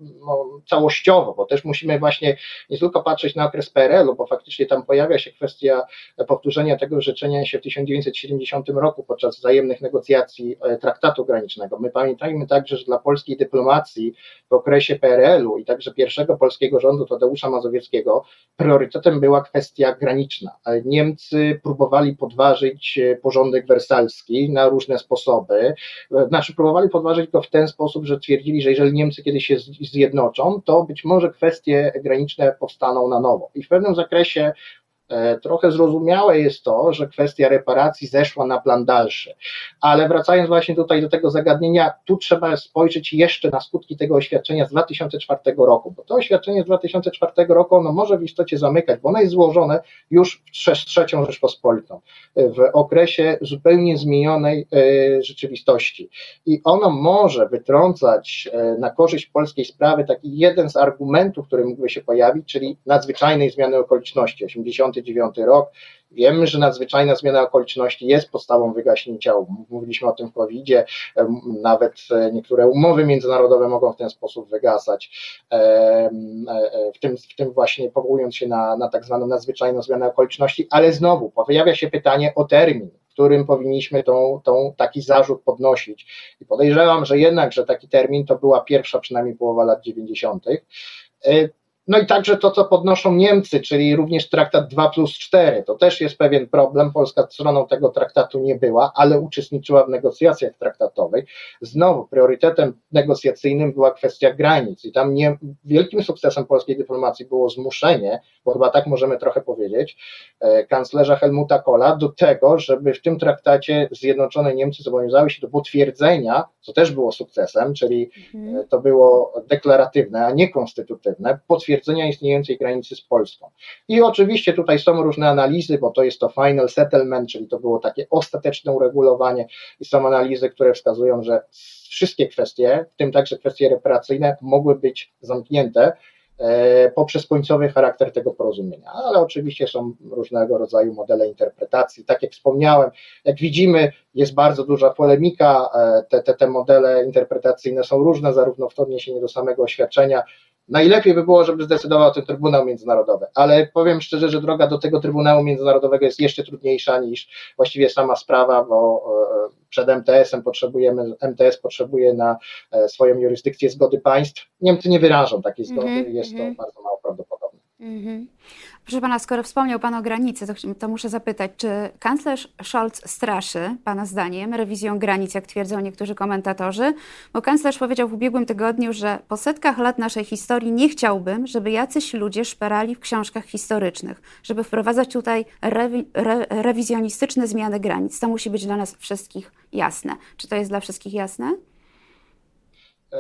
no, 0.01 0.61
całościowo, 0.69 1.35
bo 1.35 1.45
też 1.45 1.65
musimy 1.65 1.99
właśnie 1.99 2.37
nie 2.71 2.79
tylko 2.79 3.03
patrzeć 3.03 3.35
na 3.35 3.47
okres 3.47 3.71
PRL-u, 3.71 4.15
bo 4.15 4.27
faktycznie 4.27 4.67
tam 4.67 4.87
pojawia 4.87 5.19
się 5.19 5.33
kwestia 5.33 5.83
powtórzenia 6.29 6.77
tego 6.77 7.01
życzenia 7.01 7.47
się 7.47 7.59
w 7.59 7.63
1970 7.63 8.69
roku 8.69 9.05
podczas 9.05 9.39
wzajemnych 9.39 9.81
negocjacji 9.81 10.57
e, 10.61 10.79
traktatu 10.79 11.25
granicznego. 11.25 11.79
My 11.79 11.91
pamiętajmy 11.91 12.47
także, 12.47 12.77
że 12.77 12.85
dla 12.85 12.99
polskiej 12.99 13.37
dyplomacji 13.37 14.15
w 14.51 14.53
okresie 14.53 14.97
PRL-u 14.97 15.59
i 15.59 15.65
także 15.65 15.95
pierwszego 15.95 16.37
polskiego 16.37 16.81
rządu 16.81 17.07
Tadeusza 17.07 17.51
Mazowieckiego 17.51 18.25
priorytetem 18.57 19.21
była 19.21 19.43
kwestia 19.43 19.95
graniczna. 19.95 20.51
Niemcy 20.85 21.61
próbowali 21.63 22.17
podważyć 22.17 22.99
e, 22.99 23.17
porządek 23.17 23.67
wersalski 23.67 24.51
na 24.51 24.69
różne 24.69 24.99
sposoby, 24.99 25.75
e, 26.13 26.29
znaczy 26.29 26.55
próbowali 26.55 26.89
podważyć 26.89 27.31
go 27.31 27.43
w 27.43 27.51
ten 27.51 27.69
sposób, 27.69 28.05
że 28.05 28.21
twierdzili, 28.21 28.63
że 28.63 28.71
jeżeli 28.71 28.93
Niemcy 28.93 29.23
kiedyś 29.23 29.47
się 29.47 29.57
zjednoczą, 29.81 30.63
to 30.65 30.85
być 30.85 31.05
może 31.05 31.31
kwestie 31.31 31.93
graniczne 32.05 32.57
powstaną 32.61 33.09
na 33.09 33.21
nowo. 33.21 33.51
I 33.55 33.63
w 33.63 33.69
pewnym 33.69 33.95
zakresie 33.95 34.53
trochę 35.43 35.71
zrozumiałe 35.71 36.41
jest 36.41 36.63
to, 36.63 36.93
że 36.93 37.07
kwestia 37.07 37.49
reparacji 37.49 38.09
zeszła 38.09 38.47
na 38.47 38.61
plan 38.61 38.85
dalszy. 38.85 39.35
Ale 39.81 40.09
wracając 40.09 40.49
właśnie 40.49 40.75
tutaj 40.75 41.03
do 41.03 41.09
tego 41.09 41.31
zagadnienia, 41.31 41.93
tu 42.05 42.17
trzeba 42.17 42.57
spojrzeć 42.57 43.13
jeszcze 43.13 43.51
na 43.51 43.61
skutki 43.61 43.97
tego 43.97 44.15
oświadczenia 44.15 44.67
z 44.67 44.71
2004 44.71 45.41
roku, 45.59 45.91
bo 45.91 46.03
to 46.03 46.15
oświadczenie 46.15 46.63
z 46.63 46.67
2004 46.67 47.33
roku 47.49 47.75
ono 47.75 47.93
może 47.93 48.19
w 48.19 48.23
istocie 48.23 48.59
zamykać, 48.59 49.01
bo 49.01 49.09
ono 49.09 49.21
jest 49.21 49.33
złożone 49.33 49.81
już 50.11 50.43
przez 50.53 50.79
trzecią 50.79 51.25
Rzeczpospolitą, 51.25 52.01
w 52.37 52.71
okresie 52.73 53.39
zupełnie 53.41 53.97
zmienionej 53.97 54.67
e, 54.73 55.23
rzeczywistości. 55.23 56.11
I 56.47 56.61
ono 56.65 56.91
może 56.91 57.49
wytrącać 57.49 58.49
e, 58.53 58.77
na 58.79 58.91
korzyść 58.91 59.27
polskiej 59.27 59.65
sprawy 59.65 60.05
taki 60.05 60.39
jeden 60.39 60.71
z 60.71 60.77
argumentów, 60.77 61.47
który 61.47 61.65
mógłby 61.65 61.89
się 61.89 62.01
pojawić, 62.01 62.53
czyli 62.53 62.77
nadzwyczajnej 62.87 63.51
zmiany 63.51 63.77
okoliczności 63.77 64.45
80 64.45 64.96
1999 65.03 65.47
rok. 65.47 65.71
Wiemy, 66.11 66.47
że 66.47 66.59
nadzwyczajna 66.59 67.15
zmiana 67.15 67.43
okoliczności 67.43 68.07
jest 68.07 68.31
podstawą 68.31 68.73
wygaśnięcia 68.73 69.35
Mówiliśmy 69.69 70.09
o 70.09 70.13
tym 70.13 70.29
w 70.29 70.33
COVID-zie. 70.33 70.85
Nawet 71.63 71.93
e, 72.11 72.33
niektóre 72.33 72.69
umowy 72.69 73.07
międzynarodowe 73.07 73.69
mogą 73.69 73.93
w 73.93 73.97
ten 73.97 74.11
sposób 74.11 74.51
wygasać. 74.51 75.11
E, 75.53 75.57
e, 75.57 76.11
w 76.95 76.99
tym, 76.99 77.17
w 77.17 77.37
tym 77.37 77.53
właśnie 77.53 77.91
powołując 77.91 78.37
się 78.37 78.49
na, 78.49 78.77
na 78.77 78.89
tak 78.89 79.05
zwaną 79.05 79.27
nadzwyczajną 79.27 79.83
zmianę 79.83 80.07
okoliczności, 80.07 80.67
ale 80.71 80.93
znowu 80.93 81.31
pojawia 81.31 81.75
się 81.75 81.91
pytanie 81.91 82.33
o 82.35 82.45
termin 82.45 82.91
w 83.09 83.19
którym 83.19 83.47
powinniśmy 83.47 84.03
tą, 84.03 84.41
tą, 84.45 84.75
taki 84.77 85.03
zarzut 85.03 85.43
podnosić. 85.43 86.07
I 86.41 86.45
podejrzewam, 86.45 87.05
że 87.05 87.19
jednak, 87.19 87.53
że 87.53 87.65
taki 87.65 87.89
termin 87.89 88.27
to 88.27 88.37
była 88.37 88.61
pierwsza 88.61 88.99
przynajmniej 88.99 89.37
połowa 89.37 89.65
lat 89.65 89.83
90. 89.83 90.45
No 91.89 91.99
i 91.99 92.07
także 92.07 92.37
to, 92.37 92.51
co 92.51 92.65
podnoszą 92.65 93.15
Niemcy, 93.15 93.61
czyli 93.61 93.97
również 93.97 94.29
traktat 94.29 94.69
2 94.69 94.89
plus 94.89 95.13
4. 95.13 95.63
To 95.63 95.75
też 95.75 96.01
jest 96.01 96.19
pewien 96.19 96.47
problem. 96.47 96.93
Polska 96.93 97.27
stroną 97.31 97.67
tego 97.67 97.89
traktatu 97.89 98.41
nie 98.41 98.55
była, 98.55 98.93
ale 98.95 99.21
uczestniczyła 99.21 99.85
w 99.85 99.89
negocjacjach 99.89 100.53
traktatowych. 100.59 101.25
Znowu 101.61 102.07
priorytetem 102.07 102.73
negocjacyjnym 102.93 103.73
była 103.73 103.91
kwestia 103.91 104.35
granic 104.35 104.85
i 104.85 104.93
tam 104.93 105.15
nie, 105.15 105.39
wielkim 105.65 106.03
sukcesem 106.03 106.47
polskiej 106.47 106.77
dyplomacji 106.77 107.27
było 107.27 107.51
zmuszenie, 107.51 108.21
bo 108.45 108.53
chyba 108.53 108.71
tak 108.71 108.87
możemy 108.87 109.19
trochę 109.19 109.41
powiedzieć, 109.41 109.97
e, 110.41 110.67
kanclerza 110.67 111.17
Helmuta 111.17 111.59
Kohla 111.59 111.97
do 111.97 112.09
tego, 112.09 112.59
żeby 112.59 112.95
w 112.95 113.03
tym 113.03 113.19
traktacie 113.19 113.89
Zjednoczone 113.91 114.55
Niemcy 114.55 114.83
zobowiązały 114.83 115.31
się 115.31 115.41
do 115.41 115.49
potwierdzenia, 115.49 116.45
co 116.61 116.73
też 116.73 116.93
było 116.93 117.13
sukcesem, 117.13 117.75
czyli 117.75 118.11
mhm. 118.35 118.57
e, 118.57 118.65
to 118.65 118.81
było 118.81 119.33
deklaratywne, 119.49 120.27
a 120.27 120.31
nie 120.31 120.49
konstytutywne, 120.49 121.39
potwierdzenie 121.47 121.76
potwierdzenia 121.77 122.09
istniejącej 122.09 122.59
granicy 122.59 122.97
z 122.97 123.03
Polską. 123.03 123.51
I 123.89 124.03
oczywiście 124.03 124.53
tutaj 124.53 124.79
są 124.79 125.03
różne 125.03 125.29
analizy, 125.29 125.79
bo 125.79 125.91
to 125.91 126.03
jest 126.03 126.21
to 126.21 126.29
final 126.29 126.69
settlement, 126.69 127.31
czyli 127.31 127.49
to 127.49 127.59
było 127.59 127.79
takie 127.79 128.07
ostateczne 128.11 128.73
uregulowanie 128.73 129.47
i 129.81 129.85
są 129.85 130.07
analizy, 130.07 130.51
które 130.51 130.75
wskazują, 130.75 131.23
że 131.23 131.43
wszystkie 131.91 132.29
kwestie, 132.29 132.87
w 132.95 132.97
tym 132.97 133.13
także 133.13 133.39
kwestie 133.39 133.69
reparacyjne, 133.69 134.37
mogły 134.41 134.75
być 134.75 135.15
zamknięte 135.21 135.93
e, 136.39 136.91
poprzez 136.91 137.27
końcowy 137.27 137.69
charakter 137.69 138.13
tego 138.13 138.31
porozumienia. 138.31 138.91
Ale 138.93 139.19
oczywiście 139.19 139.67
są 139.67 139.93
różnego 140.11 140.59
rodzaju 140.59 140.95
modele 140.95 141.29
interpretacji. 141.29 142.05
Tak 142.05 142.23
jak 142.23 142.33
wspomniałem, 142.33 142.91
jak 143.25 143.37
widzimy, 143.37 143.93
jest 144.15 144.35
bardzo 144.35 144.65
duża 144.65 144.91
polemika, 144.91 145.69
e, 145.75 146.03
te, 146.09 146.23
te, 146.23 146.35
te 146.35 146.47
modele 146.47 147.05
interpretacyjne 147.05 147.85
są 147.85 147.99
różne, 147.99 148.33
zarówno 148.33 148.69
w 148.69 148.79
odniesieniu 148.79 149.21
do 149.21 149.29
samego 149.29 149.63
oświadczenia, 149.63 150.23
Najlepiej 150.69 151.15
by 151.15 151.25
było, 151.25 151.45
żeby 151.45 151.65
zdecydował 151.65 152.09
o 152.09 152.11
tym 152.11 152.27
Trybunał 152.27 152.65
Międzynarodowy, 152.65 153.27
ale 153.35 153.67
powiem 153.67 154.01
szczerze, 154.01 154.29
że 154.29 154.41
droga 154.41 154.67
do 154.67 154.79
tego 154.79 155.01
Trybunału 155.01 155.43
Międzynarodowego 155.43 156.05
jest 156.05 156.21
jeszcze 156.21 156.45
trudniejsza 156.45 157.01
niż 157.01 157.29
właściwie 157.57 157.91
sama 157.91 158.17
sprawa, 158.17 158.65
bo 158.65 159.03
e, 159.47 159.67
przed 159.69 159.89
MTS-em 159.89 160.43
potrzebujemy, 160.43 161.15
MTS 161.21 161.59
potrzebuje 161.59 162.15
na 162.15 162.37
e, 162.73 162.89
swoją 162.89 163.19
jurysdykcję 163.19 163.71
zgody 163.71 164.01
państw. 164.01 164.47
Niemcy 164.61 164.89
nie 164.89 165.01
wyrażą 165.01 165.43
takiej 165.43 165.65
zgody, 165.65 165.89
mm 165.89 166.05
-hmm, 166.05 166.15
jest 166.15 166.31
to 166.31 166.39
mm 166.39 166.55
-hmm. 166.55 166.57
bardzo 166.57 166.83
mało 166.83 167.01
prawdopodobne. 167.03 167.61
Mm 167.81 168.03
-hmm. 168.03 168.27
Proszę 168.87 169.01
pana, 169.01 169.19
skoro 169.19 169.43
wspomniał 169.43 169.81
pan 169.81 169.95
o 169.95 170.03
granicy, 170.03 170.47
to, 170.47 170.55
to, 170.79 170.89
muszę 170.89 171.09
zapytać, 171.09 171.51
czy 171.57 171.69
kanclerz 171.99 172.49
Scholz 172.63 173.01
straszy, 173.05 173.77
pana 173.85 174.07
zdaniem, 174.07 174.55
rewizją 174.55 174.99
granic, 174.99 175.35
jak 175.35 175.47
twierdzą 175.47 175.81
niektórzy 175.81 176.15
komentatorzy? 176.15 176.95
Bo 177.33 177.43
kanclerz 177.43 177.79
powiedział 177.79 178.09
w 178.09 178.13
ubiegłym 178.13 178.47
tygodniu, 178.47 178.93
że 178.93 179.19
po 179.29 179.37
setkach 179.37 179.79
lat 179.79 179.99
naszej 179.99 180.25
historii 180.25 180.73
nie 180.73 180.89
chciałbym, 180.89 181.47
żeby 181.47 181.71
jacyś 181.71 182.15
ludzie 182.15 182.45
szperali 182.45 182.95
w 182.95 183.01
książkach 183.01 183.45
historycznych, 183.45 184.23
żeby 184.43 184.65
wprowadzać 184.65 185.13
tutaj 185.13 185.45
rewi 185.63 186.09
re 186.15 186.47
rewizjonistyczne 186.51 187.47
zmiany 187.47 187.81
granic. 187.81 188.21
To 188.21 188.29
musi 188.29 188.51
być 188.51 188.67
dla 188.67 188.77
nas 188.77 188.97
wszystkich 188.97 189.53
jasne. 189.73 190.17
Czy 190.37 190.49
to 190.49 190.57
jest 190.57 190.71
dla 190.71 190.81
wszystkich 190.81 191.15
jasne? 191.15 191.57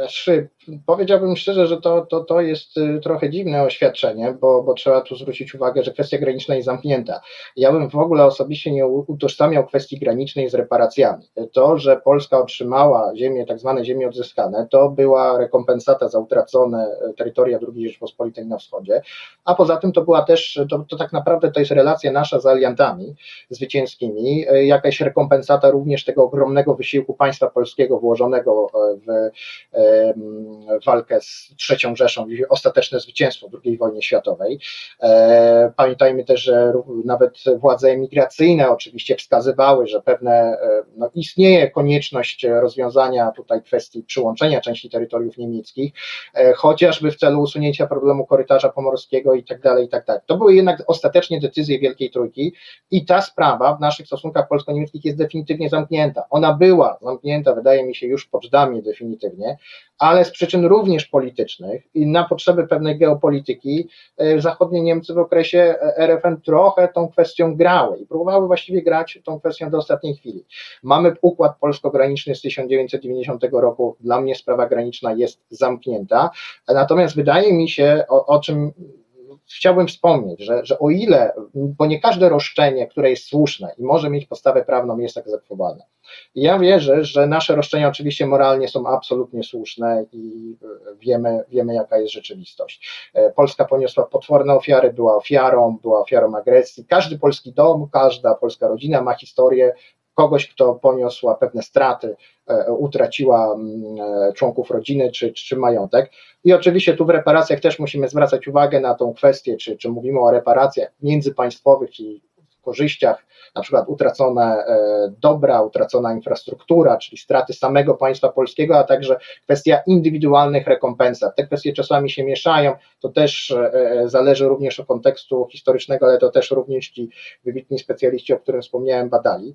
szyb. 0.09 0.56
Powiedziałbym 0.87 1.37
szczerze, 1.37 1.67
że 1.67 1.81
to, 1.81 2.07
to, 2.07 2.21
to 2.25 2.41
jest 2.41 2.79
y, 2.79 3.01
trochę 3.03 3.31
dziwne 3.31 3.63
oświadczenie, 3.63 4.37
bo, 4.41 4.63
bo 4.63 4.75
trzeba 4.75 5.01
tu 5.01 5.17
zwrócić 5.17 5.55
uwagę, 5.55 5.83
że 5.83 5.93
kwestia 5.93 6.19
graniczna 6.19 6.55
jest 6.55 6.67
zamknięta. 6.67 7.21
Ja 7.57 7.73
bym 7.73 7.91
w 7.91 7.97
ogóle 7.97 8.25
osobiście 8.25 8.73
nie 8.73 8.87
utożsamiał 8.87 9.67
kwestii 9.67 9.99
granicznej 9.99 10.51
z 10.51 10.55
reparacjami. 10.55 11.25
To, 11.53 11.79
że 11.79 11.97
Polska 11.97 12.39
otrzymała 12.39 13.17
ziemię, 13.17 13.47
tak 13.47 13.59
zwane 13.59 13.85
ziemie 13.85 14.09
odzyskane, 14.09 14.67
to 14.71 14.89
była 14.89 15.39
rekompensata 15.39 16.09
za 16.09 16.19
utracone 16.19 16.87
e, 17.11 17.15
terytoria 17.15 17.59
II 17.75 17.89
Rzeczpospolitej 17.89 18.47
na 18.47 18.59
wschodzie, 18.59 19.03
a 19.45 19.55
poza 19.55 19.77
tym 19.77 19.93
to 19.93 20.03
była 20.03 20.23
też, 20.23 20.61
to, 20.71 20.85
to 20.89 20.97
tak 20.97 21.13
naprawdę 21.13 21.53
to 21.53 21.61
jest 21.61 21.73
relacja 21.73 22.13
nasza 22.13 22.41
z 22.41 22.47
aliantami 22.47 23.15
zwycięskimi, 23.51 24.49
e, 24.49 24.65
jakaś 24.65 25.01
rekompensata 25.01 25.71
również 25.71 26.05
tego 26.05 26.25
ogromnego 26.25 26.75
wysiłku 26.75 27.15
państwa 27.15 27.51
polskiego 27.51 27.99
włożonego 27.99 28.71
e, 28.75 28.97
w 28.97 30.56
walkę 30.87 31.21
z 31.21 31.55
trzecią 31.59 31.97
Rzeszą 31.97 32.29
i 32.29 32.47
ostateczne 32.47 33.01
zwycięstwo 33.01 33.49
II 33.65 33.79
wojnie 33.79 34.03
światowej. 34.03 34.59
E, 35.03 35.73
pamiętajmy 35.77 36.25
też, 36.25 36.43
że 36.43 36.73
nawet 37.05 37.39
władze 37.59 37.91
emigracyjne 37.91 38.71
oczywiście 38.71 39.17
wskazywały, 39.17 39.87
że 39.87 40.03
pewne, 40.03 40.33
e, 40.33 40.83
no, 40.97 41.11
istnieje 41.15 41.71
konieczność 41.71 42.45
rozwiązania 42.45 43.31
tutaj 43.31 43.63
kwestii 43.63 44.03
przyłączenia 44.03 44.61
części 44.61 44.91
terytoriów 44.91 45.39
niemieckich, 45.39 45.93
e, 46.35 46.53
chociażby 46.53 47.11
w 47.11 47.17
celu 47.17 47.41
usunięcia 47.41 47.87
problemu 47.87 48.27
korytarza 48.27 48.69
pomorskiego 48.69 49.35
i 49.35 49.45
tak 49.45 49.61
dalej, 49.61 49.87
i 49.87 49.89
tak 49.89 50.07
dalej. 50.07 50.23
To 50.27 50.37
były 50.37 50.55
jednak 50.55 50.83
ostatecznie 50.87 51.41
decyzje 51.41 51.79
Wielkiej 51.79 52.11
Trójki 52.11 52.53
i 52.91 53.05
ta 53.05 53.23
sprawa 53.23 53.77
w 53.77 53.81
naszych 53.81 54.07
stosunkach 54.07 54.49
polsko-niemieckich 54.49 55.05
jest 55.05 55.19
definitywnie 55.19 55.69
zamknięta. 55.69 56.25
Ona 56.31 56.55
była 56.55 56.99
zamknięta, 57.03 57.55
wydaje 57.55 57.85
mi 57.85 57.95
się, 57.95 58.07
już 58.07 58.27
w 58.27 58.31
Poczdamie 58.31 58.83
definitywnie, 58.83 59.59
ale 59.99 60.25
z 60.25 60.33
przyczyn 60.47 60.65
również 60.65 61.07
politycznych 61.07 61.83
i 61.95 62.07
na 62.07 62.25
potrzeby 62.25 62.67
pewnej 62.67 62.99
geopolityki 62.99 63.89
e, 64.17 64.41
zachodnie 64.41 64.83
Niemcy 64.83 65.15
w 65.15 65.19
okresie 65.19 65.59
e, 65.59 65.99
RFN 65.99 66.41
trochę 66.41 66.89
tą 66.89 67.09
kwestią 67.09 67.57
grały 67.57 67.99
i 67.99 68.07
próbowały 68.07 68.47
właściwie 68.47 68.83
grać 68.83 69.19
tą 69.25 69.41
kwestią 69.41 69.71
do 69.71 69.79
ostatniej 69.79 70.15
chwili. 70.15 70.45
Mamy 70.83 71.13
układ 71.23 71.59
polsko-graniczny 71.61 72.35
z 72.35 72.41
1990 72.41 73.45
roku, 73.53 73.97
dla 74.01 74.21
mnie 74.21 74.35
sprawa 74.35 74.69
graniczna 74.69 75.13
jest 75.13 75.41
zamknięta, 75.51 76.31
natomiast 76.69 77.17
wydaje 77.17 77.53
mi 77.53 77.69
się, 77.69 78.05
o, 78.09 78.27
o 78.27 78.41
czym 78.41 78.73
chciałbym 79.55 79.89
wspomnieć, 79.89 80.41
że, 80.41 80.65
że 80.65 80.79
o 80.79 80.91
ile, 80.91 81.33
bo 81.55 81.87
nie 81.87 82.01
każde 82.01 82.29
roszczenie, 82.29 82.87
które 82.87 83.11
jest 83.11 83.25
słuszne 83.25 83.75
i 83.79 83.83
może 83.83 84.11
mieć 84.11 84.27
podstawę 84.27 84.65
prawną, 84.65 84.99
jest 84.99 85.17
egzekwowane. 85.17 85.85
Ja 86.35 86.59
wierzę, 86.59 87.05
że 87.05 87.27
nasze 87.27 87.57
roszczenia 87.57 87.89
oczywiście 87.89 88.27
moralnie 88.27 88.69
są 88.69 88.87
absolutnie 88.87 89.45
słuszne 89.45 90.05
i 90.13 90.57
wiemy, 91.01 91.45
wiemy 91.49 91.75
jaka 91.75 91.99
jest 91.99 92.13
rzeczywistość. 92.13 92.89
E, 93.15 93.33
Polska 93.33 93.65
poniosła 93.65 94.07
potworne 94.07 94.55
ofiary, 94.55 94.93
była 94.93 95.17
ofiarą, 95.17 95.79
była 95.83 96.01
ofiarą 96.01 96.35
agresji. 96.35 96.85
Każdy 96.85 97.19
polski 97.19 97.53
dom, 97.53 97.89
każda 97.93 98.35
polska 98.35 98.69
rodzina 98.69 99.03
ma 99.03 99.15
historię 99.15 99.75
kogoś, 100.17 100.49
kto 100.49 100.75
poniosła 100.75 101.35
pewne 101.35 101.63
straty, 101.63 102.17
utraciła 102.79 103.55
mm, 103.55 104.33
członków 104.35 104.71
rodziny 104.71 105.11
czy, 105.11 105.33
czy 105.33 105.57
majątek. 105.57 106.11
I 106.45 106.53
oczywiście 106.53 106.95
tu 106.95 107.07
w 107.07 107.11
reparacjach 107.11 107.61
też 107.61 107.79
musimy 107.79 108.09
zwracać 108.09 108.49
uwagę 108.49 108.81
na 108.81 108.95
tą 108.95 109.15
kwestię, 109.15 109.57
czy, 109.57 109.77
czy 109.77 109.89
mówimy 109.89 110.21
o 110.21 110.31
reparacjach 110.31 110.89
międzypaństwowych, 111.03 111.91
czyli 111.91 112.23
korzyściach, 112.63 113.26
na 113.57 113.63
przykład 113.63 113.89
utracone 113.89 114.43
e, 114.43 115.13
dobra, 115.21 115.63
utracona 115.63 116.13
infrastruktura, 116.13 116.97
czyli 116.97 117.19
straty 117.19 117.53
samego 117.53 117.95
państwa 117.95 118.29
polskiego, 118.29 118.79
a 118.79 118.85
także 118.85 119.17
kwestia 119.45 119.79
indywidualnych 119.87 120.67
rekompensat. 120.67 121.37
Te 121.37 121.47
kwestie 121.47 121.73
czasami 121.73 122.11
się 122.11 122.25
mieszają, 122.25 122.73
to 123.01 123.09
też 123.09 123.51
e, 123.51 123.73
e, 123.73 124.09
zależy 124.09 124.49
również 124.49 124.81
od 124.81 124.87
kontekstu 124.87 125.49
historycznego, 125.51 126.07
ale 126.07 126.19
to 126.19 126.31
też 126.31 126.51
również 126.51 126.89
ci 126.89 127.11
wybitni 127.45 127.79
specjaliści, 127.79 128.33
o 128.33 128.39
którym 128.39 128.63
wspomniałem, 128.63 129.09
badali. 129.09 129.55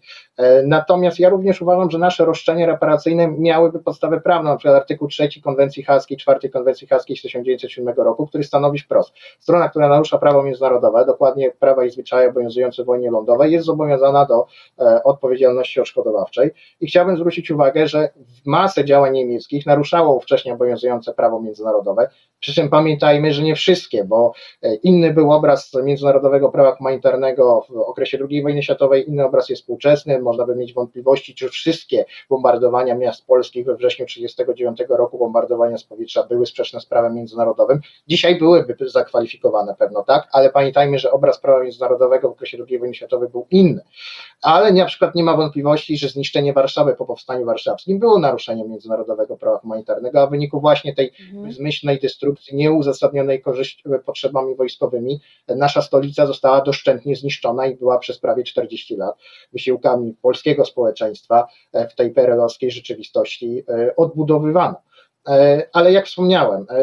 Natomiast 0.66 1.20
ja 1.20 1.30
również 1.30 1.62
uważam, 1.62 1.92
że 1.92 1.98
nasze 1.98 2.26
roszczenia 2.26 2.66
reparacyjne 2.66 3.28
miałyby 3.28 3.80
podstawę 3.80 4.22
prawną, 4.22 4.50
na 4.50 4.58
przykład 4.58 4.76
artykuł 4.82 5.08
3 5.08 5.30
Konwencji 5.44 5.84
Haskiej, 5.84 6.18
4 6.18 6.50
Konwencji 6.50 6.88
Haskiej 6.88 7.18
z 7.18 7.22
1907 7.22 7.96
roku, 7.98 8.28
który 8.28 8.44
stanowi 8.44 8.80
wprost, 8.80 9.14
strona, 9.40 9.70
która 9.70 9.90
narusza 9.90 10.18
prawo 10.18 10.44
międzynarodowe, 10.44 11.06
dokładnie 11.06 11.52
prawa 11.52 11.86
i 11.86 11.90
zwyczaje 11.90 12.30
obowiązujące 12.30 12.84
w 12.84 12.86
wojnie 12.86 13.12
lądowej 13.12 13.52
jest 13.52 13.66
zobowiązana 13.66 13.91
do 13.98 14.46
e, 14.80 15.04
odpowiedzialności 15.04 15.82
odszkodowawczej. 15.82 16.52
I 16.82 16.88
chciałbym 16.88 17.18
zwrócić 17.18 17.52
uwagę, 17.52 17.88
że 17.88 18.10
masę 18.46 18.86
działań 18.86 19.14
niemieckich 19.14 19.66
naruszało 19.66 20.20
wcześniej 20.20 20.54
obowiązujące 20.54 21.14
prawo 21.14 21.42
międzynarodowe. 21.42 22.10
Przy 22.40 22.54
czym 22.54 22.70
pamiętajmy, 22.70 23.34
że 23.34 23.44
nie 23.44 23.56
wszystkie, 23.56 24.04
bo 24.04 24.34
e, 24.62 24.76
inny 24.76 25.14
był 25.14 25.32
obraz 25.32 25.72
międzynarodowego 25.84 26.50
prawa 26.50 26.76
humanitarnego 26.76 27.66
w 27.70 27.78
okresie 27.78 28.18
II 28.30 28.44
wojny 28.44 28.64
światowej, 28.64 29.10
inny 29.10 29.26
obraz 29.26 29.50
jest 29.50 29.62
współczesny. 29.62 30.20
Można 30.20 30.46
by 30.46 30.56
mieć 30.56 30.74
wątpliwości, 30.74 31.36
czy 31.36 31.50
wszystkie 31.50 32.06
bombardowania 32.30 32.96
miast 32.96 33.26
polskich 33.26 33.66
we 33.66 33.76
wrześniu 33.76 34.06
1939 34.06 34.98
roku, 34.98 35.18
bombardowania 35.18 35.78
z 35.78 35.84
powietrza 35.84 36.24
były 36.24 36.46
sprzeczne 36.46 36.80
z 36.80 36.86
prawem 36.86 37.16
międzynarodowym. 37.16 37.80
Dzisiaj 38.08 38.40
byłyby 38.40 38.76
zakwalifikowane 38.90 39.76
pewno 39.76 40.04
tak, 40.04 40.28
ale 40.32 40.50
pamiętajmy, 40.50 41.00
że 41.00 41.12
obraz 41.12 41.40
prawa 41.40 41.64
międzynarodowego 41.64 42.30
w 42.30 42.32
okresie 42.32 42.58
II 42.70 42.80
wojny 42.80 42.94
światowy 42.94 43.30
był 43.30 43.48
inny. 43.52 43.81
Ale 44.42 44.74
na 44.74 44.86
przykład 44.86 45.16
nie 45.16 45.24
ma 45.24 45.38
wątpliwości, 45.38 45.98
że 45.98 46.10
zniszczenie 46.10 46.54
Warszawy 46.54 46.96
po 46.96 47.06
powstaniu 47.06 47.46
warszawskim 47.46 48.00
było 48.00 48.20
naruszeniem 48.20 48.70
międzynarodowego 48.70 49.38
prawa 49.38 49.58
humanitarnego, 49.58 50.22
a 50.22 50.28
w 50.28 50.30
wyniku 50.30 50.62
właśnie 50.62 50.96
tej 50.96 51.12
mhm. 51.34 51.54
zmyślnej 51.54 52.00
destrukcji, 52.00 52.56
nieuzasadnionej 52.56 53.42
korzyści, 53.42 53.84
potrzebami 54.06 54.56
wojskowymi, 54.56 55.20
nasza 55.48 55.82
stolica 55.82 56.26
została 56.26 56.62
doszczętnie 56.62 57.16
zniszczona 57.16 57.68
i 57.68 57.76
była 57.76 58.00
przez 58.00 58.20
prawie 58.20 58.44
40 58.44 58.96
lat 58.96 59.16
wysiłkami 59.54 60.14
polskiego 60.22 60.66
społeczeństwa 60.66 61.48
w 61.92 61.96
tej 61.96 62.12
perelowskiej 62.12 62.72
rzeczywistości 62.72 63.64
e, 63.70 63.96
odbudowywana. 63.96 64.76
E, 65.28 65.68
ale 65.74 65.92
jak 65.92 66.06
wspomniałem, 66.06 66.66
e, 66.70 66.76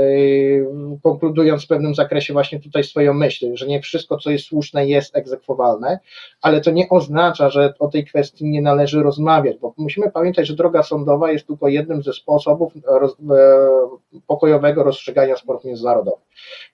konkludując 1.02 1.64
w 1.64 1.66
pewnym 1.66 1.94
zakresie 1.94 2.32
właśnie 2.32 2.60
tutaj 2.60 2.84
swoją 2.84 3.14
myśl, 3.14 3.56
że 3.56 3.66
nie 3.66 3.80
wszystko, 3.80 4.16
co 4.16 4.30
jest 4.30 4.44
słuszne, 4.44 4.86
jest 4.86 5.16
egzekwowalne, 5.16 5.98
ale 6.42 6.60
to 6.60 6.70
nie 6.70 6.88
oznacza, 6.88 7.50
że 7.50 7.74
o 7.78 7.88
tej 7.88 8.04
kwestii 8.04 8.44
nie 8.44 8.62
należy 8.62 9.02
rozmawiać, 9.02 9.56
bo 9.58 9.74
musimy 9.76 10.10
pamiętać, 10.10 10.46
że 10.46 10.54
droga 10.54 10.82
sądowa 10.82 11.32
jest 11.32 11.46
tylko 11.46 11.68
jednym 11.68 12.02
ze 12.02 12.12
sposobów 12.12 12.72
roz, 12.86 13.12
e, 13.12 14.18
pokojowego 14.26 14.82
rozstrzygania 14.82 15.36
sporów 15.36 15.64
międzynarodowych. 15.64 16.24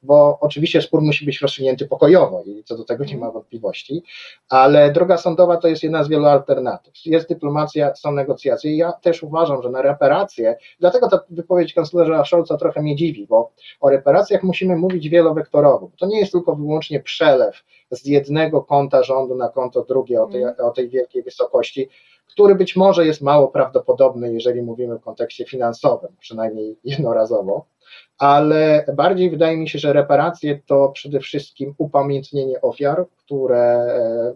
Bo 0.02 0.38
oczywiście 0.40 0.82
spór 0.82 1.02
musi 1.02 1.26
być 1.26 1.40
rozstrzygnięty 1.40 1.86
pokojowo 1.86 2.42
i 2.46 2.64
co 2.64 2.76
do 2.76 2.84
tego 2.84 3.04
nie 3.04 3.16
ma 3.16 3.30
wątpliwości, 3.30 4.02
ale 4.48 4.92
droga 4.92 5.16
sądowa 5.16 5.56
to 5.56 5.68
jest 5.68 5.82
jedna 5.82 6.04
z 6.04 6.08
wielu 6.08 6.26
alternatyw. 6.26 6.94
Jest 7.04 7.28
dyplomacja, 7.28 7.94
są 7.94 8.12
negocjacje 8.12 8.72
i 8.72 8.76
ja 8.76 8.92
też 8.92 9.22
uważam, 9.22 9.62
że 9.62 9.70
na 9.70 9.82
reparacje, 9.82 10.56
dlatego 10.80 11.08
ta 11.08 11.20
wypowiedź 11.30 11.53
wypowiedź 11.54 11.74
kanclerza 11.74 12.24
Scholza 12.24 12.56
trochę 12.56 12.82
mnie 12.82 12.96
dziwi, 12.96 13.26
bo 13.26 13.52
o 13.80 13.90
reparacjach 13.90 14.42
musimy 14.42 14.76
mówić 14.76 15.08
wielowektorowo. 15.08 15.90
To 15.98 16.06
nie 16.06 16.20
jest 16.20 16.32
tylko 16.32 16.56
wyłącznie 16.56 17.00
przelew 17.00 17.64
z 17.90 18.06
jednego 18.06 18.62
konta 18.62 19.02
rządu 19.02 19.34
na 19.34 19.48
konto 19.48 19.84
drugie 19.84 20.22
o 20.22 20.26
tej, 20.26 20.42
mhm. 20.42 20.68
o 20.68 20.70
tej 20.70 20.88
wielkiej 20.88 21.22
wysokości, 21.22 21.88
który 22.26 22.54
być 22.54 22.76
może 22.76 23.06
jest 23.06 23.22
mało 23.22 23.48
prawdopodobny, 23.48 24.32
jeżeli 24.32 24.62
mówimy 24.62 24.98
w 24.98 25.02
kontekście 25.02 25.44
finansowym, 25.44 26.10
przynajmniej 26.20 26.78
jednorazowo 26.84 27.66
ale 28.18 28.84
bardziej 28.94 29.30
wydaje 29.30 29.56
mi 29.56 29.68
się, 29.68 29.78
że 29.78 29.92
reparacje 29.92 30.60
to 30.66 30.88
przede 30.88 31.20
wszystkim 31.20 31.74
upamiętnienie 31.78 32.60
ofiar, 32.60 33.06
które, 33.24 33.86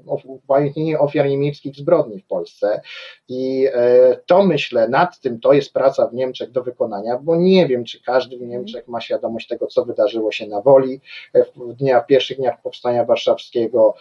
e, 0.09 0.17
upamiętnienie 0.25 0.99
ofiar 0.99 1.29
niemieckich 1.29 1.77
zbrodni 1.77 2.21
w 2.21 2.27
Polsce 2.27 2.81
i 3.29 3.69
e, 3.73 4.17
to 4.27 4.43
myślę, 4.43 4.89
nad 4.89 5.21
tym 5.21 5.41
to 5.41 5.53
jest 5.53 5.73
praca 5.73 6.07
w 6.07 6.15
Niemczech 6.15 6.51
do 6.51 6.63
wykonania, 6.63 7.19
bo 7.23 7.37
nie 7.37 7.67
wiem, 7.67 7.85
czy 7.85 8.03
każdy 8.03 8.37
w 8.39 8.41
Niemczech 8.41 8.89
ma 8.89 9.01
świadomość 9.01 9.49
tego, 9.49 9.67
co 9.67 9.85
wydarzyło 9.85 10.33
się 10.33 10.47
na 10.47 10.61
Woli 10.61 11.01
e, 11.35 11.45
w 11.45 11.75
dniach, 11.75 12.07
pierwszych 12.07 12.37
dniach 12.37 12.63
Powstania 12.63 13.05
Warszawskiego, 13.05 13.95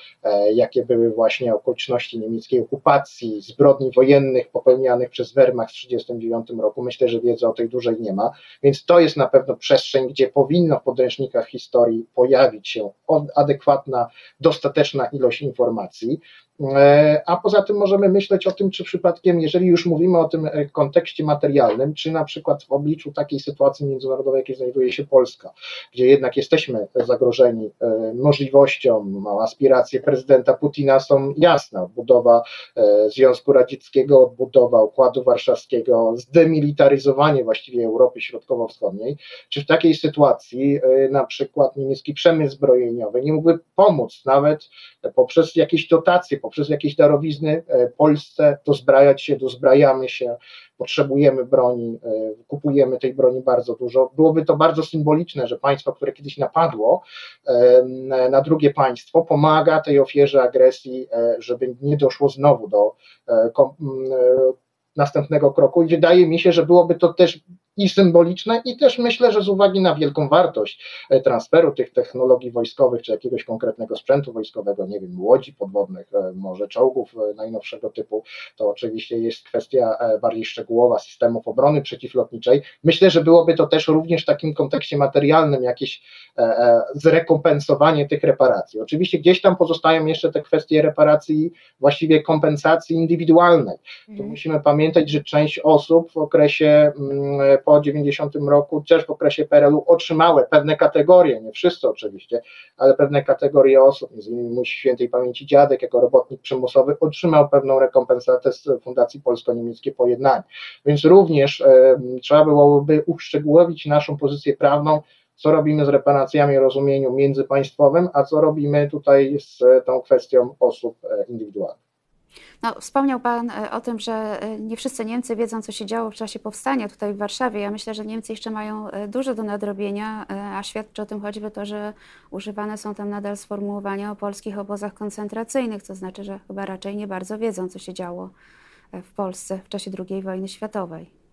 jakie 0.53 0.85
były 0.85 1.09
właśnie 1.09 1.55
okoliczności 1.55 2.19
niemieckiej 2.19 2.61
okupacji, 2.61 3.41
zbrodni 3.41 3.91
wojennych 3.95 4.49
popełnianych 4.49 5.09
przez 5.09 5.33
Wehrmacht 5.33 5.71
w 5.71 5.81
1939 5.81 6.61
roku. 6.63 6.83
Myślę, 6.83 7.07
że 7.07 7.19
wiedzy 7.19 7.47
o 7.47 7.53
tej 7.53 7.69
dużej 7.69 7.95
nie 7.99 8.13
ma, 8.13 8.31
więc 8.63 8.85
to 8.85 8.99
jest 8.99 9.17
na 9.17 9.27
pewno 9.27 9.36
przestrzeń, 9.55 10.07
gdzie 10.07 10.27
powinno 10.27 10.79
w 10.79 10.83
podręcznikach 10.83 11.47
historii 11.47 12.05
pojawić 12.15 12.69
się 12.69 12.91
adekwatna, 13.35 14.07
dostateczna 14.39 15.05
ilość 15.05 15.41
informacji. 15.41 16.19
E, 16.61 17.21
a 17.25 17.37
poza 17.37 17.61
tym 17.61 17.77
możemy 17.77 18.09
myśleć 18.09 18.47
o 18.47 18.51
tym, 18.51 18.71
czy 18.71 18.83
przypadkiem, 18.83 19.39
jeżeli 19.39 19.67
już 19.67 19.85
mówimy 19.85 20.19
o 20.19 20.27
tym 20.27 20.45
e, 20.45 20.65
kontekście 20.65 21.23
materialnym, 21.23 21.93
czy 21.93 22.11
na 22.11 22.23
przykład 22.23 22.63
w 22.63 22.71
obliczu 22.71 23.11
takiej 23.11 23.39
sytuacji 23.39 23.85
międzynarodowej, 23.85 24.39
jakiej 24.39 24.55
znajduje 24.55 24.91
się 24.91 25.05
Polska, 25.05 25.53
gdzie 25.93 26.05
jednak 26.07 26.37
jesteśmy 26.37 26.87
zagrożeni 26.95 27.71
e, 27.81 28.13
możliwością, 28.13 29.23
aspiracje 29.41 29.99
prezydenta 29.99 30.53
Putina 30.53 30.99
są 30.99 31.33
jasne, 31.37 31.83
odbudowa 31.83 32.43
Związku 33.07 33.53
Radzieckiego, 33.53 34.23
odbudowa 34.23 34.83
Układu 34.83 35.23
Warszawskiego, 35.23 36.13
zdemilitaryzowanie 36.17 37.43
właściwie 37.43 37.85
Europy 37.85 38.21
Środkowo-Wschodniej, 38.21 39.17
czy 39.49 39.61
w 39.61 39.65
takiej 39.65 39.95
sytuacji 39.95 40.79
na 41.11 41.25
przykład 41.25 41.75
niemiecki 41.75 42.13
przemysł 42.13 42.55
zbrojeniowy 42.55 43.21
nie 43.21 43.33
mógłby 43.33 43.59
pomóc 43.75 44.21
nawet 44.25 44.69
poprzez 45.15 45.55
jakieś 45.55 45.87
dotacje, 45.87 46.37
poprzez 46.47 46.69
jakieś 46.69 46.95
darowizny 46.95 47.63
e, 47.67 47.87
Polsce 47.87 48.57
dozbrajać 48.65 49.23
się, 49.23 49.35
dozbrajamy 49.35 50.09
się, 50.09 50.35
potrzebujemy 50.77 51.45
broni, 51.45 51.99
e, 52.03 52.09
kupujemy 52.47 52.99
tej 52.99 53.13
broni 53.13 53.41
bardzo 53.41 53.75
dużo. 53.75 54.11
Byłoby 54.15 54.45
to 54.45 54.57
bardzo 54.57 54.83
symboliczne, 54.83 55.47
że 55.47 55.57
państwo, 55.57 55.93
które 55.93 56.13
kiedyś 56.13 56.37
napadło 56.37 57.01
e, 57.47 57.83
na 58.31 58.41
drugie 58.41 58.73
państwo, 58.73 59.21
pomaga 59.21 59.81
tej 59.81 59.99
ofierze 59.99 60.41
agresji, 60.41 61.07
żeby 61.39 61.75
nie 61.81 61.97
doszło 61.97 62.29
znowu 62.29 62.67
do 62.67 62.95
następnego 64.95 65.51
kroku 65.51 65.83
i 65.83 65.87
wydaje 65.87 66.27
mi 66.27 66.39
się, 66.39 66.51
że 66.51 66.65
byłoby 66.65 66.95
to 66.95 67.13
też 67.13 67.39
i 67.77 67.89
symboliczne, 67.89 68.61
i 68.65 68.77
też 68.77 68.97
myślę, 68.97 69.31
że 69.31 69.41
z 69.41 69.49
uwagi 69.49 69.81
na 69.81 69.95
wielką 69.95 70.29
wartość 70.29 70.83
e, 71.09 71.21
transferu 71.21 71.71
tych 71.71 71.93
technologii 71.93 72.51
wojskowych, 72.51 73.01
czy 73.01 73.11
jakiegoś 73.11 73.43
konkretnego 73.43 73.95
sprzętu 73.95 74.33
wojskowego, 74.33 74.85
nie 74.85 74.99
wiem, 74.99 75.21
łodzi 75.21 75.53
podwodnych, 75.53 76.13
e, 76.13 76.31
może 76.35 76.67
czołgów 76.67 77.15
e, 77.15 77.33
najnowszego 77.33 77.89
typu, 77.89 78.23
to 78.55 78.69
oczywiście 78.69 79.17
jest 79.17 79.43
kwestia 79.43 79.97
bardziej 80.21 80.45
szczegółowa 80.45 80.99
systemów 80.99 81.47
obrony 81.47 81.81
przeciwlotniczej. 81.81 82.61
Myślę, 82.83 83.09
że 83.09 83.23
byłoby 83.23 83.53
to 83.53 83.67
też 83.67 83.87
również 83.87 84.23
w 84.23 84.25
takim 84.25 84.53
kontekście 84.53 84.97
materialnym 84.97 85.63
jakieś 85.63 86.01
zrekompensowanie 86.93 88.07
tych 88.07 88.23
reparacji. 88.23 88.79
Oczywiście 88.79 89.19
gdzieś 89.19 89.41
tam 89.41 89.55
pozostają 89.55 90.05
jeszcze 90.05 90.31
te 90.31 90.41
kwestie 90.41 90.81
reparacji, 90.81 91.51
właściwie 91.79 92.21
kompensacji 92.21 92.95
indywidualnej. 92.95 93.77
Tu 94.05 94.11
mhm. 94.11 94.29
musimy 94.29 94.59
pamiętać, 94.59 95.09
że 95.09 95.23
część 95.23 95.59
osób 95.59 96.11
w 96.11 96.17
okresie 96.17 96.91
mm, 96.99 97.57
po 97.67 97.81
90 97.81 98.35
roku, 98.35 98.83
też 98.89 99.05
w 99.05 99.09
okresie 99.09 99.45
PRL-u 99.45 99.83
otrzymały 99.87 100.45
pewne 100.49 100.77
kategorie, 100.77 101.41
nie 101.41 101.51
wszyscy 101.51 101.89
oczywiście, 101.89 102.41
ale 102.77 102.93
pewne 102.93 103.23
kategorie 103.23 103.83
osób, 103.83 104.11
między 104.11 104.31
innymi 104.31 104.49
mój 104.49 104.65
świętej 104.65 105.09
pamięci 105.09 105.45
dziadek 105.45 105.81
jako 105.81 106.01
robotnik 106.01 106.41
przymusowy 106.41 106.99
otrzymał 106.99 107.49
pewną 107.49 107.79
rekompensatę 107.79 108.51
z 108.51 108.67
Fundacji 108.83 109.21
Polsko-Niemieckie 109.21 109.91
Pojednanie. 109.91 110.43
Więc 110.85 111.05
również 111.05 111.61
e, 111.61 111.99
trzeba 112.21 112.45
byłoby 112.45 113.03
uszczegółowić 113.05 113.85
naszą 113.85 114.17
pozycję 114.17 114.57
prawną, 114.57 115.01
co 115.35 115.51
robimy 115.51 115.85
z 115.85 115.89
reparacjami 115.89 116.57
w 116.57 116.61
rozumieniu 116.61 117.13
międzypaństwowym, 117.13 118.09
a 118.13 118.23
co 118.23 118.41
robimy 118.41 118.89
tutaj 118.89 119.37
z 119.39 119.63
tą 119.85 120.01
kwestią 120.01 120.55
osób 120.59 120.97
e, 121.03 121.25
indywidualnych. 121.29 121.86
No, 122.63 122.75
wspomniał 122.79 123.19
Pan 123.19 123.49
e, 123.49 123.71
o 123.71 123.81
tym, 123.81 123.99
że 123.99 124.41
e, 124.41 124.59
nie 124.59 124.77
wszyscy 124.77 125.05
Niemcy 125.05 125.35
wiedzą, 125.35 125.61
co 125.61 125.71
się 125.71 125.85
działo 125.85 126.11
w 126.11 126.15
czasie 126.15 126.39
powstania 126.39 126.89
tutaj 126.89 127.13
w 127.13 127.17
Warszawie. 127.17 127.59
Ja 127.59 127.71
myślę, 127.71 127.93
że 127.93 128.05
Niemcy 128.05 128.33
jeszcze 128.33 128.51
mają 128.51 128.89
e, 128.89 129.07
dużo 129.07 129.35
do 129.35 129.43
nadrobienia, 129.43 130.25
a 130.29 130.63
świadczy 130.63 131.01
o 131.01 131.05
tym 131.05 131.21
choćby 131.21 131.51
to, 131.51 131.65
że 131.65 131.93
używane 132.31 132.77
są 132.77 132.95
tam 132.95 133.09
nadal 133.09 133.37
sformułowania 133.37 134.11
o 134.11 134.15
polskich 134.15 134.59
obozach 134.59 134.93
koncentracyjnych, 134.93 135.83
to 135.83 135.95
znaczy, 135.95 136.23
że 136.23 136.39
chyba 136.47 136.65
raczej 136.65 136.95
nie 136.95 137.07
bardzo 137.07 137.37
wiedzą, 137.37 137.69
co 137.69 137.79
się 137.79 137.93
działo 137.93 138.29
w 138.93 139.11
Polsce 139.11 139.59
w 139.63 139.69
czasie 139.69 139.91
II 140.09 140.21
wojny 140.21 140.47
światowej. 140.47 141.26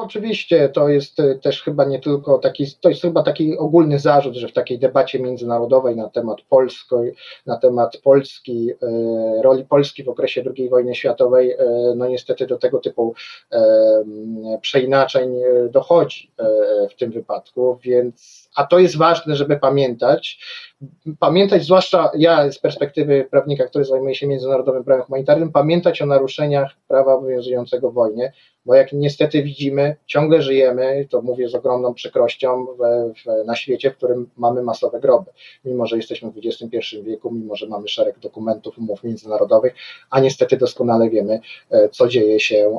Oczywiście 0.00 0.68
to 0.68 0.88
jest 0.88 1.20
e, 1.20 1.34
też 1.34 1.62
chyba 1.62 1.84
nie 1.84 1.98
tylko 2.00 2.38
taki, 2.38 2.66
to 2.80 2.88
jest 2.88 3.02
chyba 3.02 3.22
taki 3.22 3.58
ogólny 3.58 3.98
zarzut, 3.98 4.34
że 4.34 4.48
w 4.48 4.52
takiej 4.52 4.78
debacie 4.78 5.20
międzynarodowej 5.20 5.96
na 5.96 6.08
temat 6.08 6.36
Polsko, 6.48 7.02
na 7.46 7.56
temat 7.56 7.96
Polski, 7.96 8.70
e, 8.70 9.42
roli 9.42 9.64
Polski 9.64 10.04
w 10.04 10.08
okresie 10.08 10.44
II 10.56 10.68
wojny 10.68 10.94
światowej, 10.94 11.52
e, 11.52 11.56
no 11.96 12.08
niestety 12.08 12.46
do 12.46 12.58
tego 12.58 12.78
typu 12.78 13.14
przeinaczeń 14.60 15.34
dochodzi 15.70 16.30
w 16.90 16.94
tym 16.98 17.10
wypadku, 17.10 17.78
więc, 17.82 18.47
a 18.58 18.66
to 18.66 18.78
jest 18.78 18.96
ważne, 18.96 19.36
żeby 19.36 19.56
pamiętać, 19.56 20.38
pamiętać, 21.18 21.64
zwłaszcza 21.64 22.10
ja 22.14 22.52
z 22.52 22.58
perspektywy 22.58 23.28
prawnika, 23.30 23.66
który 23.66 23.84
zajmuje 23.84 24.14
się 24.14 24.26
międzynarodowym 24.26 24.84
prawem 24.84 25.04
humanitarnym, 25.04 25.52
pamiętać 25.52 26.02
o 26.02 26.06
naruszeniach 26.06 26.76
prawa 26.88 27.14
obowiązującego 27.14 27.90
w 27.90 27.94
wojnie, 27.94 28.32
bo 28.68 28.74
jak 28.74 28.92
niestety 28.92 29.42
widzimy, 29.42 29.96
ciągle 30.06 30.42
żyjemy, 30.42 31.06
to 31.10 31.22
mówię 31.22 31.48
z 31.48 31.54
ogromną 31.54 31.94
przykrością, 31.94 32.66
w, 32.66 32.78
w, 33.20 33.46
na 33.46 33.56
świecie, 33.56 33.90
w 33.90 33.96
którym 33.96 34.30
mamy 34.36 34.62
masowe 34.62 35.00
groby. 35.00 35.30
Mimo, 35.64 35.86
że 35.86 35.96
jesteśmy 35.96 36.30
w 36.30 36.34
XXI 36.44 37.02
wieku, 37.02 37.30
mimo, 37.30 37.56
że 37.56 37.66
mamy 37.66 37.88
szereg 37.88 38.18
dokumentów, 38.18 38.78
umów 38.78 39.04
międzynarodowych, 39.04 39.74
a 40.10 40.20
niestety 40.20 40.56
doskonale 40.56 41.10
wiemy, 41.10 41.40
e, 41.70 41.88
co 41.88 42.08
dzieje 42.08 42.40
się, 42.40 42.78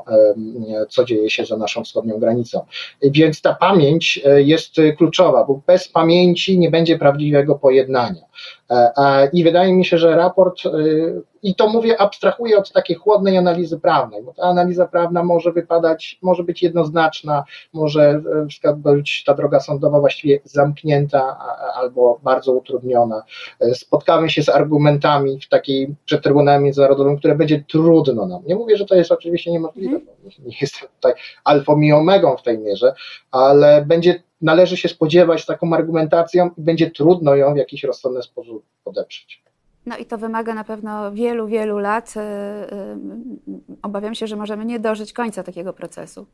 co 0.90 1.06
dzieje 1.06 1.30
się 1.30 1.46
za 1.46 1.58
naszą 1.58 1.84
wschodnią 1.84 2.20
granicą. 2.20 2.66
Więc 3.02 3.42
ta 3.42 3.54
pamięć 3.54 4.22
e, 4.26 4.42
jest 4.42 4.72
kluczowa, 4.98 5.44
bo 5.44 5.62
bez 5.70 5.88
pamięci 5.88 6.60
nie 6.60 6.70
będzie 6.70 6.98
prawdziwego 6.98 7.56
pojednania. 7.56 8.22
E, 8.70 9.30
I 9.34 9.44
wydaje 9.44 9.74
mi 9.74 9.86
się, 9.86 9.98
że 9.98 10.16
raport, 10.16 10.66
y, 10.66 11.22
i 11.44 11.56
to 11.56 11.68
mówię, 11.68 12.02
abstrahuję 12.02 12.58
od 12.58 12.72
takiej 12.72 12.96
chłodnej 12.96 13.38
analizy 13.38 13.80
prawnej, 13.80 14.24
bo 14.24 14.34
ta 14.34 14.44
analiza 14.44 14.88
prawna 14.88 15.24
może 15.24 15.52
wypadać, 15.52 16.20
może 16.22 16.44
być 16.44 16.64
jednoznaczna, 16.64 17.44
może 17.74 18.22
e, 18.64 18.76
być 18.76 19.24
ta 19.24 19.34
droga 19.34 19.60
sądowa 19.60 20.00
właściwie 20.00 20.40
zamknięta 20.44 21.38
albo 21.76 22.20
bardzo 22.24 22.54
utrudniona. 22.54 23.24
E, 23.60 23.76
spotkamy 23.76 24.30
się 24.30 24.44
z 24.44 24.50
argumentami 24.50 25.40
w 25.40 25.50
takiej 25.50 25.96
przed 26.06 26.24
Trybunałem 26.24 26.64
Międzynarodowym, 26.64 27.18
które 27.18 27.36
będzie 27.36 27.64
trudno 27.68 28.26
nam. 28.26 28.42
Nie 28.46 28.56
mówię, 28.56 28.78
że 28.78 28.86
to 28.86 28.96
jest 28.96 29.12
oczywiście 29.12 29.52
niemożliwe, 29.52 29.96
mhm. 29.96 30.18
bo 30.24 30.50
nie 30.50 30.58
jestem 30.62 30.90
tutaj 30.96 31.14
alfą 31.44 31.82
i 31.82 31.92
omegą 31.92 32.38
w 32.38 32.44
tej 32.44 32.60
mierze, 32.60 32.94
ale 33.32 33.86
będzie 33.86 34.29
należy 34.42 34.78
się 34.78 34.90
spodziewać 34.90 35.46
taką 35.46 35.74
argumentacją 35.74 36.50
i 36.58 36.62
będzie 36.62 36.92
trudno 36.92 37.36
ją 37.36 37.54
w 37.54 37.58
jakiś 37.58 37.84
rozsądny 37.84 38.24
sposób 38.24 38.66
podeprzeć. 38.84 39.44
No 39.86 39.98
i 39.98 40.06
to 40.06 40.18
wymaga 40.18 40.54
na 40.54 40.64
pewno 40.64 41.12
wielu, 41.12 41.48
wielu 41.48 41.78
lat. 41.78 42.14
Y, 42.18 42.20
y, 42.20 43.78
obawiam 43.82 44.16
się, 44.16 44.28
że 44.28 44.36
możemy 44.36 44.66
nie 44.66 44.80
dożyć 44.80 45.14
końca 45.14 45.44
takiego 45.44 45.74
procesu. 45.74 46.26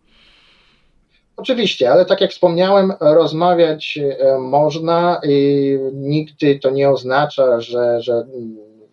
Oczywiście, 1.38 1.92
ale 1.92 2.06
tak 2.06 2.22
jak 2.22 2.32
wspomniałem, 2.32 2.94
rozmawiać 3.00 4.00
y, 4.02 4.40
można 4.40 5.22
i 5.24 5.78
nigdy 5.94 6.60
to 6.60 6.70
nie 6.70 6.90
oznacza, 6.90 7.62
że, 7.62 8.02
że 8.02 8.26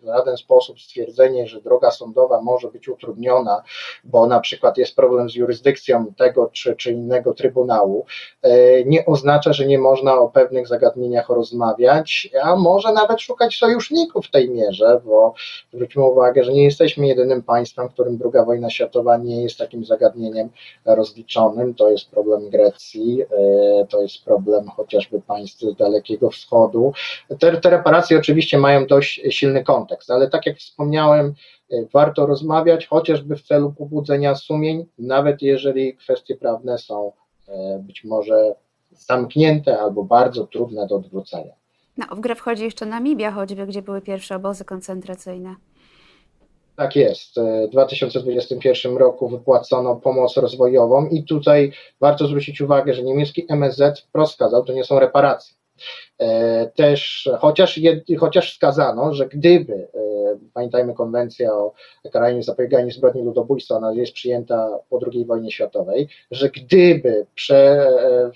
żaden 0.03 0.37
sposób 0.37 0.79
stwierdzenie, 0.79 1.47
że 1.47 1.61
droga 1.61 1.91
sądowa 1.91 2.41
może 2.41 2.67
być 2.71 2.89
utrudniona, 2.89 3.63
bo 4.03 4.27
na 4.27 4.39
przykład 4.39 4.77
jest 4.77 4.95
problem 4.95 5.29
z 5.29 5.35
jurysdykcją 5.35 6.13
tego 6.17 6.49
czy, 6.53 6.75
czy 6.75 6.91
innego 6.91 7.33
trybunału, 7.33 8.05
e, 8.41 8.83
nie 8.83 9.05
oznacza, 9.05 9.53
że 9.53 9.65
nie 9.65 9.79
można 9.79 10.19
o 10.19 10.29
pewnych 10.29 10.67
zagadnieniach 10.67 11.29
rozmawiać, 11.29 12.29
a 12.43 12.55
może 12.55 12.93
nawet 12.93 13.21
szukać 13.21 13.57
sojuszników 13.57 14.25
w 14.25 14.31
tej 14.31 14.49
mierze, 14.49 15.01
bo 15.05 15.33
zwróćmy 15.73 16.03
uwagę, 16.03 16.43
że 16.43 16.53
nie 16.53 16.63
jesteśmy 16.63 17.07
jedynym 17.07 17.43
państwem, 17.43 17.89
w 17.89 17.93
którym 17.93 18.19
II 18.23 18.45
wojna 18.45 18.69
światowa 18.69 19.17
nie 19.17 19.43
jest 19.43 19.57
takim 19.57 19.85
zagadnieniem 19.85 20.49
rozliczonym. 20.85 21.73
To 21.73 21.89
jest 21.89 22.11
problem 22.11 22.49
Grecji, 22.49 23.21
e, 23.21 23.85
to 23.89 24.01
jest 24.01 24.25
problem 24.25 24.69
chociażby 24.69 25.21
państw 25.21 25.63
Dalekiego 25.77 26.29
Wschodu. 26.29 26.93
Te, 27.39 27.57
te 27.57 27.69
reparacje 27.69 28.17
oczywiście 28.17 28.57
mają 28.57 28.85
dość 28.85 29.21
silny 29.29 29.63
kontekst 29.63 29.92
kontekst, 29.93 30.11
ale 30.11 30.29
tak 30.29 30.45
jak 30.45 30.57
wspomniałem, 30.57 31.33
e, 31.71 31.85
warto 31.93 32.25
rozmawiać, 32.25 32.87
chociażby 32.87 33.35
w 33.35 33.41
celu 33.41 33.73
pobudzenia 33.73 34.35
sumień, 34.35 34.85
nawet 34.99 35.41
jeżeli 35.41 35.97
kwestie 35.97 36.35
prawne 36.35 36.77
są 36.77 37.11
e, 37.47 37.79
być 37.79 38.03
może 38.03 38.55
zamknięte 38.91 39.79
albo 39.79 40.03
bardzo 40.03 40.47
trudne 40.47 40.87
do 40.87 40.95
odwrócenia. 40.95 41.53
No, 41.97 42.15
w 42.15 42.19
grę 42.19 42.35
wchodzi 42.35 42.63
jeszcze 42.63 42.85
Namibia 42.85 43.31
choćby, 43.31 43.67
gdzie 43.67 43.81
były 43.81 44.01
pierwsze 44.01 44.35
obozy 44.35 44.65
koncentracyjne. 44.65 45.55
Tak 46.75 46.95
jest. 46.95 47.35
W 47.67 47.71
2021 47.71 48.97
roku 48.97 49.29
wypłacono 49.29 49.95
pomoc 49.95 50.37
rozwojową 50.37 51.07
i 51.07 51.23
tutaj 51.23 51.71
warto 52.01 52.27
zwrócić 52.27 52.61
uwagę, 52.61 52.93
że 52.93 53.03
niemiecki 53.03 53.45
MSZ 53.49 54.01
wprost 54.01 54.31
wskazał, 54.31 54.63
to 54.63 54.73
nie 54.73 54.83
są 54.83 54.99
reparacje. 54.99 55.55
E, 56.19 56.67
też, 56.75 57.29
chociaż, 57.39 57.79
chociaż 58.19 58.53
wskazano, 58.53 59.13
że 59.13 59.27
gdyby, 59.27 59.73
e, 59.73 60.37
pamiętajmy 60.53 60.93
konwencja 60.93 61.53
o 61.53 61.73
karaniu 62.11 62.43
zapobieganiu 62.43 62.91
zbrodni 62.91 63.23
ludobójstwa, 63.23 63.75
ona 63.75 63.93
jest 63.93 64.13
przyjęta 64.13 64.79
po 64.89 64.99
II 65.13 65.25
wojnie 65.25 65.51
światowej, 65.51 66.07
że 66.31 66.49
gdyby 66.49 67.25
prze, 67.35 67.87
e, 67.89 68.31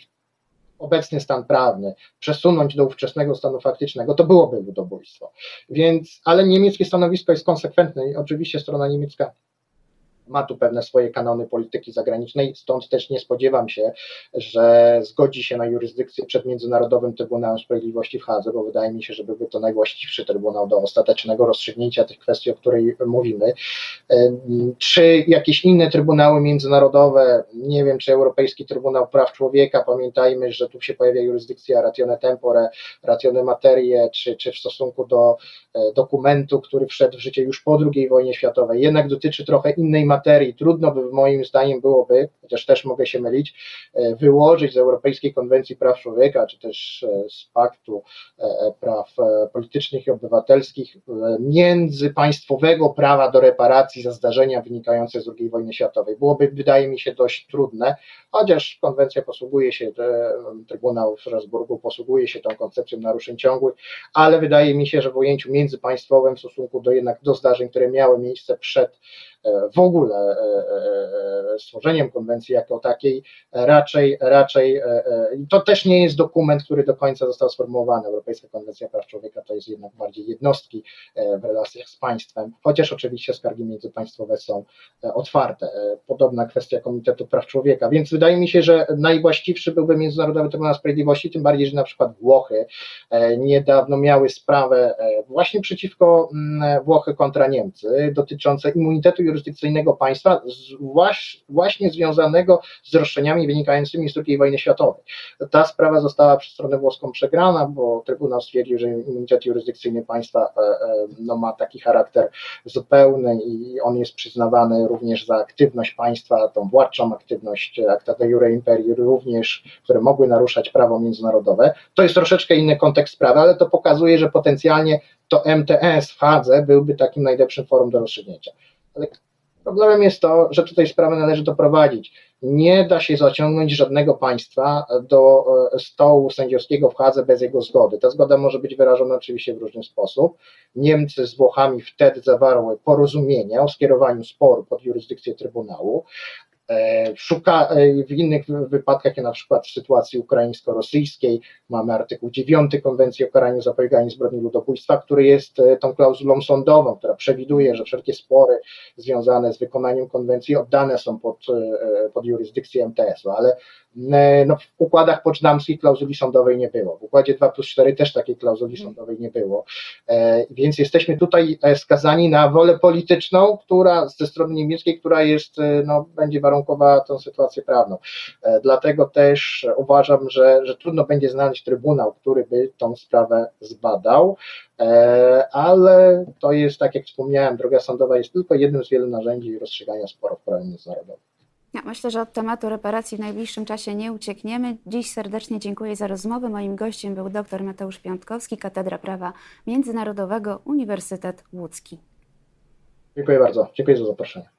obecny 0.79 1.19
stan 1.19 1.45
prawny 1.45 1.95
przesunąć 2.19 2.75
do 2.75 2.85
ówczesnego 2.85 3.35
stanu 3.35 3.61
faktycznego, 3.61 4.13
to 4.13 4.23
byłoby 4.23 4.61
ludobójstwo. 4.61 5.31
Więc, 5.69 6.21
ale 6.25 6.47
niemieckie 6.47 6.85
stanowisko 6.85 7.31
jest 7.31 7.45
konsekwentne 7.45 8.11
i 8.11 8.15
oczywiście 8.15 8.59
strona 8.59 8.87
niemiecka 8.87 9.31
ma 10.27 10.43
tu 10.43 10.57
pewne 10.57 10.83
swoje 10.83 11.09
kanony 11.09 11.47
polityki 11.47 11.91
zagranicznej, 11.91 12.55
stąd 12.55 12.89
też 12.89 13.09
nie 13.09 13.19
spodziewam 13.19 13.69
się, 13.69 13.91
że 14.33 14.99
zgodzi 15.03 15.43
się 15.43 15.57
na 15.57 15.65
jurysdykcję 15.65 16.25
przed 16.25 16.45
Międzynarodowym 16.45 17.13
Trybunałem 17.13 17.59
Sprawiedliwości 17.59 18.19
w 18.19 18.23
Hadze, 18.23 18.51
bo 18.53 18.63
wydaje 18.63 18.93
mi 18.93 19.03
się, 19.03 19.13
że 19.13 19.23
byłby 19.23 19.45
to 19.45 19.59
najwłaściwszy 19.59 20.25
trybunał 20.25 20.67
do 20.67 20.77
ostatecznego 20.77 21.45
rozstrzygnięcia 21.45 22.03
tych 22.03 22.19
kwestii, 22.19 22.51
o 22.51 22.55
której 22.55 22.95
mówimy. 23.05 23.53
Czy 24.77 25.23
jakieś 25.27 25.65
inne 25.65 25.89
trybunały 25.91 26.41
międzynarodowe, 26.41 27.43
nie 27.53 27.85
wiem, 27.85 27.97
czy 27.97 28.13
Europejski 28.13 28.65
Trybunał 28.65 29.07
Praw 29.07 29.31
Człowieka, 29.31 29.83
pamiętajmy, 29.83 30.51
że 30.51 30.69
tu 30.69 30.81
się 30.81 30.93
pojawia 30.93 31.21
jurysdykcja 31.21 31.81
ratione 31.81 32.17
tempore, 32.17 32.69
ratione 33.03 33.43
materie, 33.43 34.09
czy, 34.13 34.35
czy 34.35 34.51
w 34.51 34.57
stosunku 34.57 35.05
do 35.05 35.37
e, 35.75 35.93
dokumentu, 35.93 36.61
który 36.61 36.85
wszedł 36.85 37.17
w 37.17 37.21
życie 37.21 37.41
już 37.41 37.61
po 37.61 37.79
II 37.93 38.09
wojnie 38.09 38.33
światowej, 38.33 38.81
jednak 38.81 39.07
dotyczy 39.07 39.45
trochę 39.45 39.71
innej 39.71 40.05
materii, 40.05 40.16
materii 40.17 40.53
trudno 40.53 40.91
by 40.91 41.01
moim 41.11 41.45
zdaniem 41.45 41.81
byłoby, 41.81 42.29
chociaż 42.41 42.65
też 42.65 42.85
mogę 42.85 43.05
się 43.05 43.21
mylić, 43.21 43.53
e, 43.93 44.15
wyłożyć 44.15 44.73
z 44.73 44.77
Europejskiej 44.77 45.33
Konwencji 45.33 45.75
Praw 45.75 45.99
Człowieka, 45.99 46.47
czy 46.47 46.59
też 46.59 47.03
e, 47.03 47.29
z 47.29 47.49
Paktu 47.53 48.03
e, 48.39 48.45
Praw 48.79 49.15
Politycznych 49.53 50.07
i 50.07 50.11
Obywatelskich 50.11 50.97
międzypaństwowego 51.39 52.89
prawa 52.89 53.31
do 53.31 53.39
reparacji 53.39 54.01
za 54.01 54.11
zdarzenia 54.11 54.61
wynikające 54.61 55.21
z 55.21 55.29
II 55.39 55.49
wojny 55.49 55.73
światowej. 55.73 56.17
Byłoby, 56.17 56.47
wydaje 56.47 56.87
mi 56.87 56.99
się, 56.99 57.13
dość 57.13 57.47
trudne, 57.47 57.95
chociaż 58.31 58.77
konwencja 58.81 59.21
posługuje 59.21 59.71
się, 59.71 59.91
Trybunał 60.67 61.15
w 61.15 61.21
Strasburgu 61.21 61.79
posługuje 61.79 62.27
się 62.27 62.39
tą 62.39 62.55
koncepcją 62.55 62.99
naruszeń 62.99 63.37
ciągłych, 63.37 63.75
ale 64.13 64.39
wydaje 64.39 64.75
mi 64.75 64.87
się, 64.87 65.01
że 65.01 65.11
w 65.11 65.17
ujęciu 65.17 65.51
międzypaństwowym 65.51 66.35
w 66.35 66.39
stosunku 66.39 66.81
do 66.81 66.91
jednak 66.91 67.19
do 67.23 67.33
zdarzeń, 67.33 67.69
które 67.69 67.91
miały 67.91 68.19
miejsce 68.19 68.57
przed 68.57 68.99
w 69.75 69.79
ogóle 69.79 70.15
e, 70.15 70.35
e, 70.37 71.53
e, 71.53 71.59
stworzeniem 71.59 72.11
konwencji 72.11 72.55
jako 72.55 72.79
takiej, 72.79 73.23
raczej, 73.51 74.17
raczej 74.21 74.81
to 75.49 75.61
też 75.61 75.85
nie 75.85 76.03
jest 76.03 76.15
dokument, 76.15 76.63
który 76.63 76.83
do 76.83 76.95
końca 76.95 77.25
został 77.25 77.49
sformułowany. 77.49 78.07
Europejska 78.07 78.47
Konwencja 78.47 78.89
Praw 78.89 79.07
Człowieka 79.07 79.41
to 79.41 79.55
jest 79.55 79.67
jednak 79.67 79.91
bardziej 79.95 80.27
jednostki 80.27 80.83
w 81.39 81.43
relacjach 81.43 81.89
z 81.89 81.95
państwem, 81.95 82.51
chociaż 82.63 82.93
oczywiście 82.93 83.33
skargi 83.33 83.65
międzypaństwowe 83.65 84.37
są 84.37 84.63
otwarte. 85.13 85.69
Podobna 86.07 86.45
kwestia 86.45 86.79
Komitetu 86.79 87.27
Praw 87.27 87.45
Człowieka, 87.45 87.89
więc 87.89 88.09
wydaje 88.09 88.37
mi 88.37 88.47
się, 88.47 88.61
że 88.61 88.87
najwłaściwszy 88.97 89.71
byłby 89.71 89.97
Międzynarodowy 89.97 90.49
Trybunał 90.49 90.73
Sprawiedliwości, 90.73 91.31
tym 91.31 91.43
bardziej, 91.43 91.67
że 91.67 91.75
na 91.75 91.83
przykład 91.83 92.13
Włochy 92.21 92.65
niedawno 93.37 93.97
miały 93.97 94.29
sprawę 94.29 94.95
właśnie 95.27 95.61
przeciwko 95.61 96.29
mm, 96.33 96.83
Włochy 96.83 97.13
kontra 97.13 97.47
Niemcy 97.47 98.11
dotyczące 98.13 98.69
immunitetu 98.69 99.23
jurysdykcyjnego 99.23 99.36
jurysdykcyjnego 99.37 99.93
państwa, 99.93 100.41
właśnie 101.49 101.89
związanego 101.89 102.61
z 102.83 102.95
roszczeniami 102.95 103.47
wynikającymi 103.47 104.09
z 104.09 104.17
II 104.27 104.37
wojny 104.37 104.57
światowej. 104.57 105.03
Ta 105.51 105.65
sprawa 105.65 105.99
została 105.99 106.37
przez 106.37 106.53
stronę 106.53 106.77
włoską 106.77 107.11
przegrana, 107.11 107.65
bo 107.65 108.03
Trybunał 108.05 108.41
stwierdził, 108.41 108.79
że 108.79 108.87
immunitet 108.89 109.45
jurysdykcyjny 109.45 110.05
państwa 110.05 110.53
no, 111.19 111.37
ma 111.37 111.53
taki 111.53 111.79
charakter 111.79 112.29
zupełny 112.65 113.39
i 113.45 113.79
on 113.81 113.97
jest 113.97 114.15
przyznawany 114.15 114.87
również 114.87 115.25
za 115.25 115.35
aktywność 115.35 115.91
państwa, 115.91 116.47
tą 116.47 116.69
władczą 116.69 117.15
aktywność 117.15 117.79
acta 117.89 118.13
de 118.13 118.27
jure 118.27 118.53
imperii 118.53 118.93
również, 118.93 119.63
które 119.83 120.01
mogły 120.01 120.27
naruszać 120.27 120.69
prawo 120.69 120.99
międzynarodowe. 120.99 121.73
To 121.93 122.03
jest 122.03 122.15
troszeczkę 122.15 122.55
inny 122.55 122.77
kontekst 122.77 123.13
sprawy, 123.13 123.39
ale 123.39 123.55
to 123.55 123.69
pokazuje, 123.69 124.17
że 124.17 124.29
potencjalnie 124.29 124.99
to 125.27 125.43
MTS 125.45 126.11
w 126.11 126.19
Hadze 126.19 126.61
byłby 126.61 126.95
takim 126.95 127.23
najlepszym 127.23 127.65
forum 127.65 127.89
do 127.89 127.99
rozstrzygnięcia. 127.99 128.51
Ale 128.95 129.07
problemem 129.67 130.03
jest 130.03 130.21
to, 130.21 130.47
że 130.51 130.63
tutaj 130.63 130.87
sprawę 130.87 131.15
należy 131.15 131.43
doprowadzić. 131.43 132.13
Nie 132.41 132.87
da 132.87 132.99
się 132.99 133.17
zaciągnąć 133.17 133.71
żadnego 133.71 134.13
państwa 134.13 134.85
do 135.01 135.45
e, 135.73 135.79
stołu 135.79 136.29
sędziowskiego 136.29 136.89
w 136.89 136.95
Hadze 136.95 137.25
bez 137.25 137.41
jego 137.41 137.61
zgody. 137.61 137.97
Ta 137.97 138.09
zgoda 138.09 138.37
może 138.37 138.59
być 138.59 138.75
wyrażona 138.75 139.15
oczywiście 139.15 139.53
w 139.53 139.57
różny 139.57 139.83
sposób. 139.83 140.37
Niemcy 140.75 141.27
z 141.27 141.37
Włochami 141.37 141.81
wtedy 141.81 142.21
zawarły 142.21 142.77
porozumienie 142.77 143.61
o 143.61 143.67
skierowaniu 143.67 144.23
sporu 144.23 144.63
pod 144.63 144.83
jurysdykcję 144.83 145.35
Trybunału, 145.35 146.03
szuka 147.15 147.67
e, 147.67 148.03
w 148.03 148.11
innych 148.11 148.45
wypadkach, 148.47 149.17
jak 149.17 149.25
na 149.25 149.31
przykład 149.31 149.67
w 149.67 149.71
sytuacji 149.71 150.19
ukraińsko-rosyjskiej, 150.19 151.39
mamy 151.69 151.93
artykuł 151.93 152.31
9 152.31 152.71
Konwencji 152.83 153.25
o 153.25 153.31
karaniu 153.31 153.61
zapobieganiu 153.61 154.09
zbrodni 154.09 154.41
ludobójstwa, 154.41 154.97
który 154.97 155.23
jest 155.23 155.59
e, 155.59 155.77
tą 155.77 155.95
klauzulą 155.95 156.41
sądową, 156.41 156.95
która 156.95 157.13
przewiduje, 157.13 157.75
że 157.75 157.83
wszelkie 157.83 158.13
spory 158.13 158.59
związane 158.97 159.53
z 159.53 159.59
wykonaniem 159.59 160.09
konwencji 160.09 160.55
oddane 160.55 160.97
są 160.97 161.19
pod, 161.19 161.45
pod 162.13 162.25
jurysdykcję 162.25 162.85
MTS-u, 162.85 163.29
ale 163.29 163.57
no, 164.45 164.57
w 164.57 164.67
układach 164.77 165.23
poczdamskich 165.23 165.79
klauzuli 165.79 166.15
sądowej 166.15 166.57
nie 166.57 166.69
było. 166.69 166.97
W 166.97 167.03
układzie 167.03 167.33
2 167.33 167.49
plus 167.49 167.67
4 167.67 167.93
też 167.93 168.13
takiej 168.13 168.35
klauzuli 168.35 168.73
mhm. 168.73 168.89
sądowej 168.89 169.17
nie 169.19 169.29
było. 169.29 169.65
Więc 170.51 170.77
jesteśmy 170.77 171.17
tutaj 171.17 171.59
skazani 171.75 172.29
na 172.29 172.49
wolę 172.49 172.79
polityczną, 172.79 173.57
która 173.57 174.07
ze 174.07 174.27
strony 174.27 174.53
niemieckiej, 174.53 174.99
która 174.99 175.23
jest, 175.23 175.55
no, 175.85 176.05
będzie 176.15 176.39
warunkowana 176.39 176.56
uwarunkowała 176.57 176.99
tą 176.99 177.19
sytuację 177.19 177.63
prawną. 177.63 177.97
E, 178.43 178.59
dlatego 178.59 179.05
też 179.05 179.67
uważam, 179.77 180.29
że, 180.29 180.65
że 180.65 180.75
trudno 180.75 181.03
będzie 181.03 181.29
znaleźć 181.29 181.63
trybunał, 181.63 182.13
który 182.13 182.45
by 182.45 182.71
tą 182.77 182.95
sprawę 182.95 183.49
zbadał, 183.61 184.37
e, 184.79 185.47
ale 185.51 186.25
to 186.39 186.51
jest, 186.51 186.79
tak 186.79 186.95
jak 186.95 187.05
wspomniałem, 187.05 187.57
droga 187.57 187.79
sądowa 187.79 188.17
jest 188.17 188.33
tylko 188.33 188.55
jednym 188.55 188.83
z 188.83 188.89
wielu 188.89 189.07
narzędzi 189.07 189.59
rozstrzygania 189.59 190.07
sporów 190.07 190.39
w 190.39 190.43
prawie 190.43 190.65
międzynarodowym. 190.65 191.21
Ja 191.73 191.81
myślę, 191.85 192.11
że 192.11 192.21
od 192.21 192.33
tematu 192.33 192.69
reparacji 192.69 193.17
w 193.17 193.19
najbliższym 193.19 193.65
czasie 193.65 193.95
nie 193.95 194.11
uciekniemy. 194.11 194.77
Dziś 194.85 195.11
serdecznie 195.11 195.59
dziękuję 195.59 195.95
za 195.95 196.07
rozmowę. 196.07 196.49
Moim 196.49 196.75
gościem 196.75 197.15
był 197.15 197.29
dr 197.29 197.63
Mateusz 197.63 197.99
Piątkowski, 197.99 198.57
Katedra 198.57 198.97
Prawa 198.97 199.33
Międzynarodowego, 199.67 200.61
Uniwersytet 200.65 201.43
Łódzki. 201.53 201.97
Dziękuję 203.15 203.39
bardzo. 203.39 203.67
Dziękuję 203.73 203.97
za 203.97 204.05
zaproszenie. 204.05 204.56